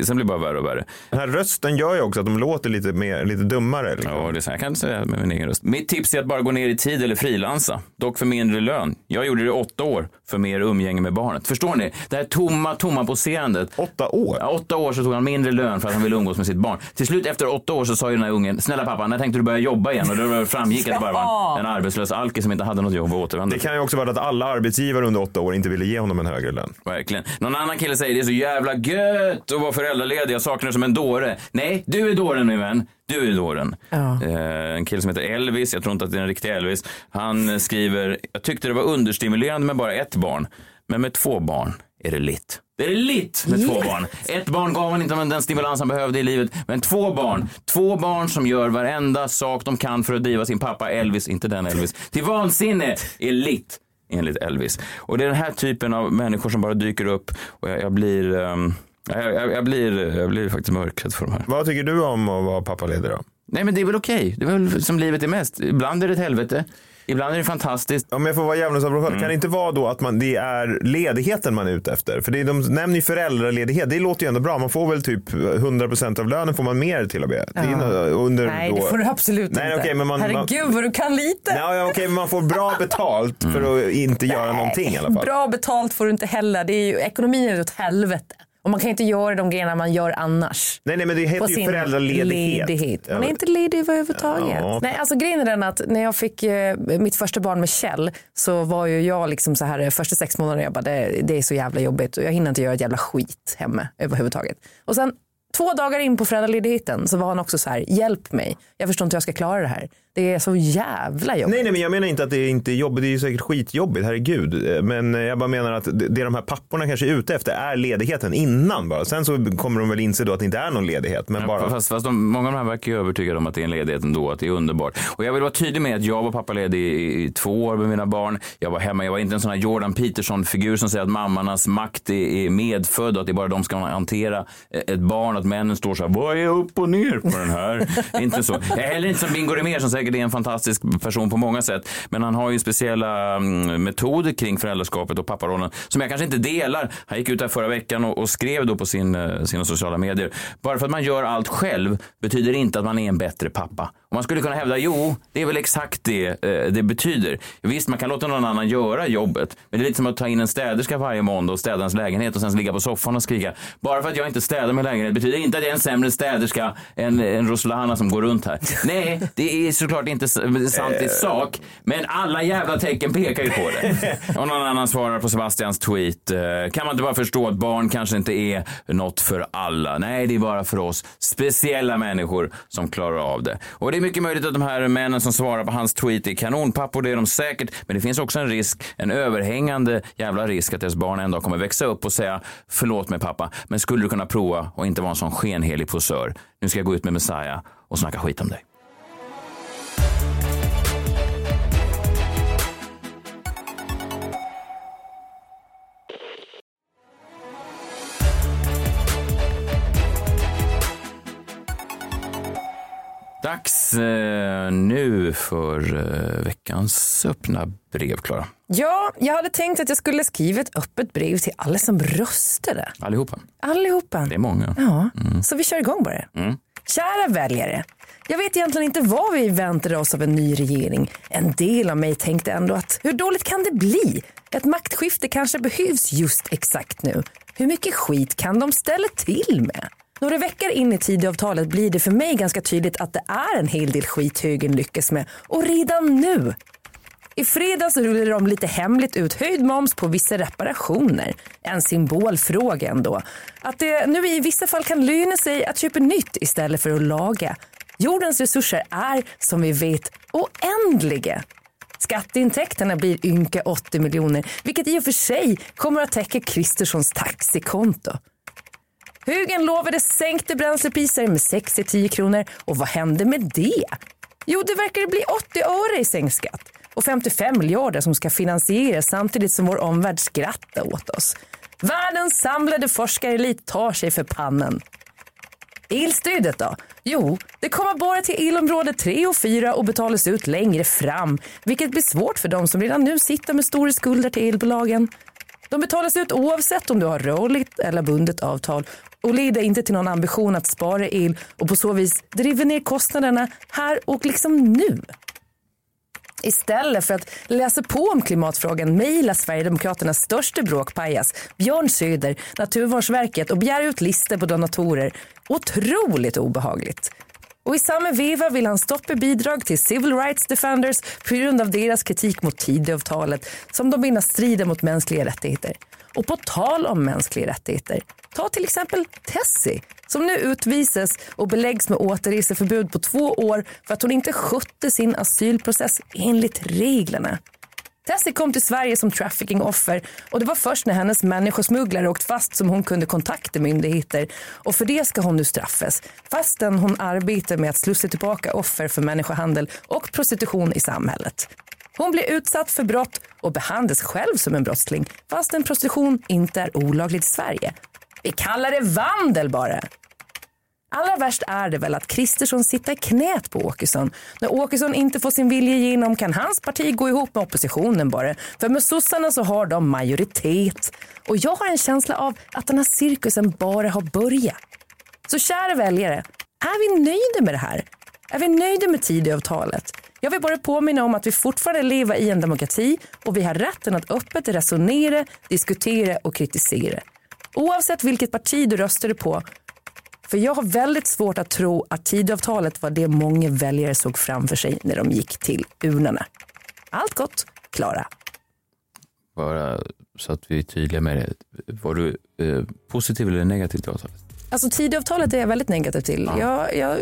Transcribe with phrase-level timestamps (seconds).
[0.03, 0.85] Sen blir det bara värre och värre.
[1.09, 3.95] Den här rösten gör ju också att de låter lite, mer, lite dummare.
[3.95, 4.11] Liksom.
[4.13, 4.51] Ja, det är så.
[4.51, 5.63] Jag kan inte säga med min egen röst.
[5.63, 8.95] Mitt tips är att bara gå ner i tid eller frilansa, dock för mindre lön.
[9.07, 11.47] Jag gjorde det i åtta år för mer umgänge med barnet.
[11.47, 11.91] Förstår ni?
[12.09, 13.69] Det här tomma, tomma poserandet.
[13.75, 14.37] Åtta år?
[14.39, 16.57] Ja, åtta år så tog han mindre lön för att han ville umgås med sitt
[16.57, 16.77] barn.
[16.95, 19.39] Till slut efter åtta år så sa ju den här ungen, snälla pappa, när tänkte
[19.39, 20.09] du börja jobba igen?
[20.09, 22.93] Och då framgick att det bara var en, en arbetslös alkis som inte hade något
[22.93, 25.69] jobb att återvända Det kan ju också vara att alla arbetsgivare under åtta år inte
[25.69, 26.58] ville ge honom en högre lön.
[26.85, 27.23] Verkligen.
[27.39, 30.33] Någon annan kille säger det är så jävla gött att vara föräldraledig.
[30.33, 31.37] Jag saknar det som en dåre.
[31.51, 32.87] Nej, du är dåren min vän.
[33.07, 33.75] Du är dåren.
[33.89, 34.23] Ja.
[34.23, 36.83] Eh, en kille som heter Elvis, jag tror inte att det är en riktig Elvis.
[37.09, 40.47] Han skriver, jag tyckte det var understimulerande med bara ett barn.
[40.87, 42.61] Men med två barn är det litt.
[42.77, 44.05] Det är litt med två barn.
[44.27, 46.51] Ett barn gav han inte den stimulans han behövde i livet.
[46.67, 47.49] Men två barn.
[47.65, 51.47] Två barn som gör varenda sak de kan för att driva sin pappa Elvis, inte
[51.47, 54.79] den Elvis, till vansinne är litt enligt Elvis.
[54.97, 57.91] Och det är den här typen av människor som bara dyker upp och jag, jag
[57.91, 58.73] blir ehm,
[59.09, 61.43] jag, jag, jag, blir, jag blir faktiskt mörkrädd för de här.
[61.47, 63.21] Vad tycker du om att vara pappaledig då?
[63.45, 64.35] Nej men det är väl okej.
[64.37, 65.59] Det är väl som livet är mest.
[65.59, 66.65] Ibland är det ett helvete.
[67.09, 68.13] Ibland är det fantastiskt.
[68.13, 69.19] Om jag får vara djävulens Mm.
[69.19, 72.21] kan det inte vara då att man, det är ledigheten man är ute efter?
[72.21, 74.57] För det, är- de nämner ju föräldraledighet, det låter ju ändå bra.
[74.57, 77.49] Man får väl typ 100% av lönen får man mer till och med.
[77.53, 78.75] Det är nog under Nej, då...
[78.75, 79.81] det får du absolut Nej, inte.
[79.81, 81.53] okej, men man- Herregud vad du kan lite.
[81.53, 85.13] Nej, ja, okej, men man får bra betalt för att inte göra någonting i alla
[85.13, 85.25] fall.
[85.25, 86.63] Bra betalt får du inte heller.
[86.63, 88.35] Det är ju, ekonomin är åt helvete.
[88.63, 90.81] Och man kan inte göra de grejerna man gör annars.
[90.83, 92.27] Nej, nej, men det heter ju föräldraledighet.
[92.27, 93.09] ledighet.
[93.09, 94.57] Man är inte ledig överhuvudtaget.
[94.59, 94.79] Ja.
[94.81, 98.11] Nej, alltså grejen är den att när jag fick eh, mitt första barn med Kjell
[98.33, 101.37] så var ju jag liksom så här eh, första sex månader jag bara det, det
[101.37, 104.57] är så jävla jobbigt och jag hinner inte göra ett jävla skit hemma överhuvudtaget.
[104.85, 105.11] Och sen
[105.57, 108.57] två dagar in på föräldraledigheten så var han också så här hjälp mig.
[108.77, 109.89] Jag förstår inte hur jag ska klara det här.
[110.15, 111.53] Det är så jävla jobbigt.
[111.55, 113.01] Nej, nej, men jag menar inte att det inte är jobbigt.
[113.01, 114.75] Det är ju säkert skitjobbigt, herregud.
[114.75, 117.75] Eh, Men jag bara menar att det de här papporna kanske är ute efter är
[117.75, 119.05] ledigheten innan bara.
[119.05, 121.29] Sen så kommer de väl inse då att det inte är någon ledighet.
[121.29, 121.69] Men bara...
[121.69, 123.69] Fast, fast de, många av de här verkar ju övertygade om att det är en
[123.71, 124.97] ledighet ändå, att det är underbart.
[125.15, 127.89] Och jag vill vara tydlig med att jag var pappaledig i, i två år med
[127.89, 128.39] mina barn.
[128.59, 131.67] Jag var hemma, jag var inte en sån här Jordan Peterson-figur som säger att mammarnas
[131.67, 132.13] makt är,
[132.45, 134.45] är medfödd och att det är bara de ska hantera
[134.87, 137.87] ett barn, att männen står så här, vad är upp och ner på den här?
[138.21, 138.57] inte så.
[138.69, 141.61] Jag är heller inte som Bingo Rimér som säkert är en fantastisk person på många
[141.61, 141.89] sätt.
[142.09, 146.37] Men han har ju speciella mm, metoder kring föräldraskapet och papparollen som jag kanske inte
[146.37, 146.91] delar.
[147.05, 149.97] Han gick ut där förra veckan och, och skrev då på sin, eh, sina sociala
[149.97, 150.31] medier.
[150.61, 153.91] Bara för att man gör allt själv betyder inte att man är en bättre pappa.
[154.09, 157.39] Och man skulle kunna hävda, jo, det är väl exakt det eh, det betyder.
[157.61, 160.27] Visst, man kan låta någon annan göra jobbet, men det är lite som att ta
[160.27, 163.23] in en städerska varje måndag och städa ens lägenhet och sen ligga på soffan och
[163.23, 163.53] skrika.
[163.79, 166.11] Bara för att jag inte städar min lägenhet betyder inte att jag är en sämre
[166.11, 168.59] städerska än, än Roslana som går runt här.
[168.85, 173.69] Nej, det är såklart inte sant i sak, men alla jävla tecken pekar ju på
[173.69, 174.17] det.
[174.39, 176.31] Och någon annan svarar på Sebastians tweet.
[176.31, 176.37] Eh,
[176.73, 179.97] kan man inte bara förstå att barn kanske inte är något för alla?
[179.97, 183.59] Nej, det är bara för oss speciella människor som klarar av det.
[183.69, 186.35] Och det är mycket möjligt att de här männen som svarar på hans tweet är
[186.35, 187.71] kanonpappor, det är de säkert.
[187.87, 191.43] Men det finns också en risk, en överhängande jävla risk att deras barn en dag
[191.43, 195.01] kommer växa upp och säga förlåt mig pappa, men skulle du kunna prova och inte
[195.01, 196.33] vara en sån skenhelig posör?
[196.61, 198.68] Nu ska jag gå ut med Messiah och snacka skit om dig.
[213.49, 218.47] Dags eh, nu för eh, veckans öppna brev, Klara.
[218.67, 222.91] Ja, jag hade tänkt att jag skulle skriva ett öppet brev till alla som röstade.
[222.99, 223.39] Allihopa.
[223.61, 224.19] Allihopa.
[224.19, 224.75] Det är många.
[224.77, 225.09] Ja,
[225.43, 226.25] så vi kör igång bara.
[226.87, 227.83] Kära väljare.
[228.27, 231.11] Jag vet egentligen inte vad vi väntade oss av en ny regering.
[231.29, 234.23] En del av mig tänkte ändå att hur dåligt kan det bli?
[234.51, 237.23] Ett maktskifte kanske behövs just exakt nu.
[237.55, 239.89] Hur mycket skit kan de ställa till med?
[240.21, 243.67] Några veckor in i Tidöavtalet blir det för mig ganska tydligt att det är en
[243.67, 245.25] hel del skit högern lyckas med.
[245.47, 246.53] Och redan nu.
[247.35, 251.33] I fredags rullade de lite hemligt ut höjd moms på vissa reparationer.
[251.61, 253.21] En symbolfråga ändå.
[253.61, 257.01] Att det nu i vissa fall kan löna sig att köpa nytt istället för att
[257.01, 257.55] laga.
[257.97, 261.43] Jordens resurser är, som vi vet, oändliga.
[261.97, 268.11] Skatteintäkterna blir ynka 80 miljoner, vilket i och för sig kommer att täcka Kristerssons taxikonto.
[269.25, 273.85] Hugen lovade sänkta bränslepriser med 6-10 kronor och vad hände med det?
[274.45, 279.05] Jo, det verkar bli 80 öre i sänkt skatt och 55 miljarder som ska finansieras
[279.07, 281.35] samtidigt som vår omvärld skrattar åt oss.
[281.81, 284.81] Världens samlade forskarelit tar sig för pannan.
[285.89, 286.75] Elstödet då?
[287.03, 291.91] Jo, det kommer bara till elområde 3 och 4 och betalas ut längre fram, vilket
[291.91, 295.07] blir svårt för de som redan nu sitter med stora skulder till elbolagen.
[295.69, 298.85] De betalas ut oavsett om du har rörligt eller bundet avtal
[299.23, 302.79] och leder inte till någon ambition att spara el och på så vis driver ner
[302.79, 305.01] kostnaderna här och liksom nu.
[306.43, 313.57] Istället för att läsa på om klimatfrågan mejlar Sverigedemokraternas största bråkpajas Björn Söder Naturvårdsverket och
[313.57, 315.13] begär ut listor på donatorer.
[315.49, 317.11] Otroligt obehagligt.
[317.63, 321.71] Och i samma veva vill han stoppa bidrag till Civil Rights Defenders på grund av
[321.71, 325.73] deras kritik mot Tidöavtalet som de menar strider mot mänskliga rättigheter.
[326.15, 328.01] Och på tal om mänskliga rättigheter,
[328.35, 333.93] ta till exempel Tessie som nu utvisas och beläggs med återreseförbud på två år för
[333.93, 337.37] att hon inte skötte sin asylprocess enligt reglerna.
[338.07, 342.55] Tessie kom till Sverige som traffickingoffer och det var först när hennes människosmugglare åkt fast
[342.55, 347.57] som hon kunde kontakta myndigheter och för det ska hon nu straffas fastän hon arbetar
[347.57, 351.49] med att slussa tillbaka offer för människohandel och prostitution i samhället.
[351.99, 356.61] Hon blir utsatt för brott och behandlas själv som en brottsling fast en prostitution inte
[356.61, 357.73] är olagligt i Sverige.
[358.23, 359.79] Vi kallar det vandel bara.
[360.91, 364.11] Allra värst är det väl att Kristersson sitter i knät på Åkesson.
[364.41, 368.35] När Åkesson inte får sin vilja igenom kan hans parti gå ihop med oppositionen bara.
[368.59, 370.91] För med sossarna så har de majoritet.
[371.27, 374.57] Och jag har en känsla av att den här cirkusen bara har börjat.
[375.27, 376.23] Så kära väljare,
[376.59, 377.85] är vi nöjda med det här?
[378.31, 379.91] Är vi nöjda med Tidöavtalet?
[380.21, 383.53] Jag vill bara påminna om att vi fortfarande lever i en demokrati och vi har
[383.53, 386.99] rätten att öppet resonera, diskutera och kritisera.
[387.55, 389.41] Oavsett vilket parti du röstade på
[390.29, 394.55] för jag har väldigt svårt att tro att Tidöavtalet var det många väljare såg framför
[394.55, 396.25] sig när de gick till urnorna.
[396.89, 398.07] Allt gott, Klara.
[399.35, 399.79] Bara
[400.19, 401.33] så att vi är tydliga med det.
[401.83, 404.15] Var du eh, positiv eller negativ till avtalet?
[404.49, 406.29] Alltså Tidöavtalet är jag väldigt negativ till.
[406.37, 406.39] Ja.
[406.39, 406.99] Jag, jag,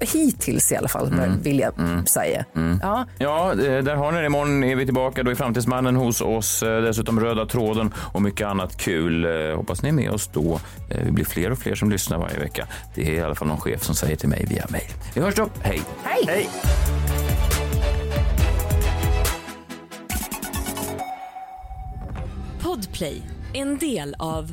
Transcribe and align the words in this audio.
hittills 0.00 0.72
i 0.72 0.76
alla 0.76 0.88
fall 0.88 1.12
mm. 1.12 1.42
vill 1.42 1.58
jag 1.58 1.78
mm. 1.78 2.06
säga. 2.06 2.44
Mm. 2.56 2.78
Ja. 2.82 3.06
ja, 3.18 3.54
där 3.54 3.94
har 3.94 4.12
ni 4.12 4.20
det. 4.20 4.26
Imorgon 4.26 4.64
är 4.64 4.76
vi 4.76 4.84
tillbaka. 4.84 5.22
Då 5.22 5.30
är 5.30 5.34
Framtidsmannen 5.34 5.96
hos 5.96 6.20
oss. 6.20 6.60
Dessutom 6.60 7.20
Röda 7.20 7.46
tråden 7.46 7.94
och 8.12 8.22
mycket 8.22 8.46
annat 8.46 8.76
kul. 8.76 9.26
Hoppas 9.56 9.82
ni 9.82 9.88
är 9.88 9.92
med 9.92 10.10
oss 10.10 10.30
då. 10.32 10.60
Vi 11.04 11.10
blir 11.10 11.24
fler 11.24 11.50
och 11.50 11.58
fler 11.58 11.74
som 11.74 11.90
lyssnar 11.90 12.18
varje 12.18 12.38
vecka. 12.38 12.66
Det 12.94 13.08
är 13.08 13.12
i 13.12 13.20
alla 13.20 13.34
fall 13.34 13.48
någon 13.48 13.60
chef 13.60 13.82
som 13.82 13.94
säger 13.94 14.16
till 14.16 14.28
mig 14.28 14.46
via 14.48 14.66
mejl. 14.68 14.90
Vi 15.14 15.20
hörs 15.20 15.34
då. 15.34 15.48
Hej! 15.62 15.80
Hej! 16.04 16.24
Hej. 16.26 16.48
Podplay, 22.62 23.22
en 23.52 23.78
del 23.78 24.14
av 24.18 24.52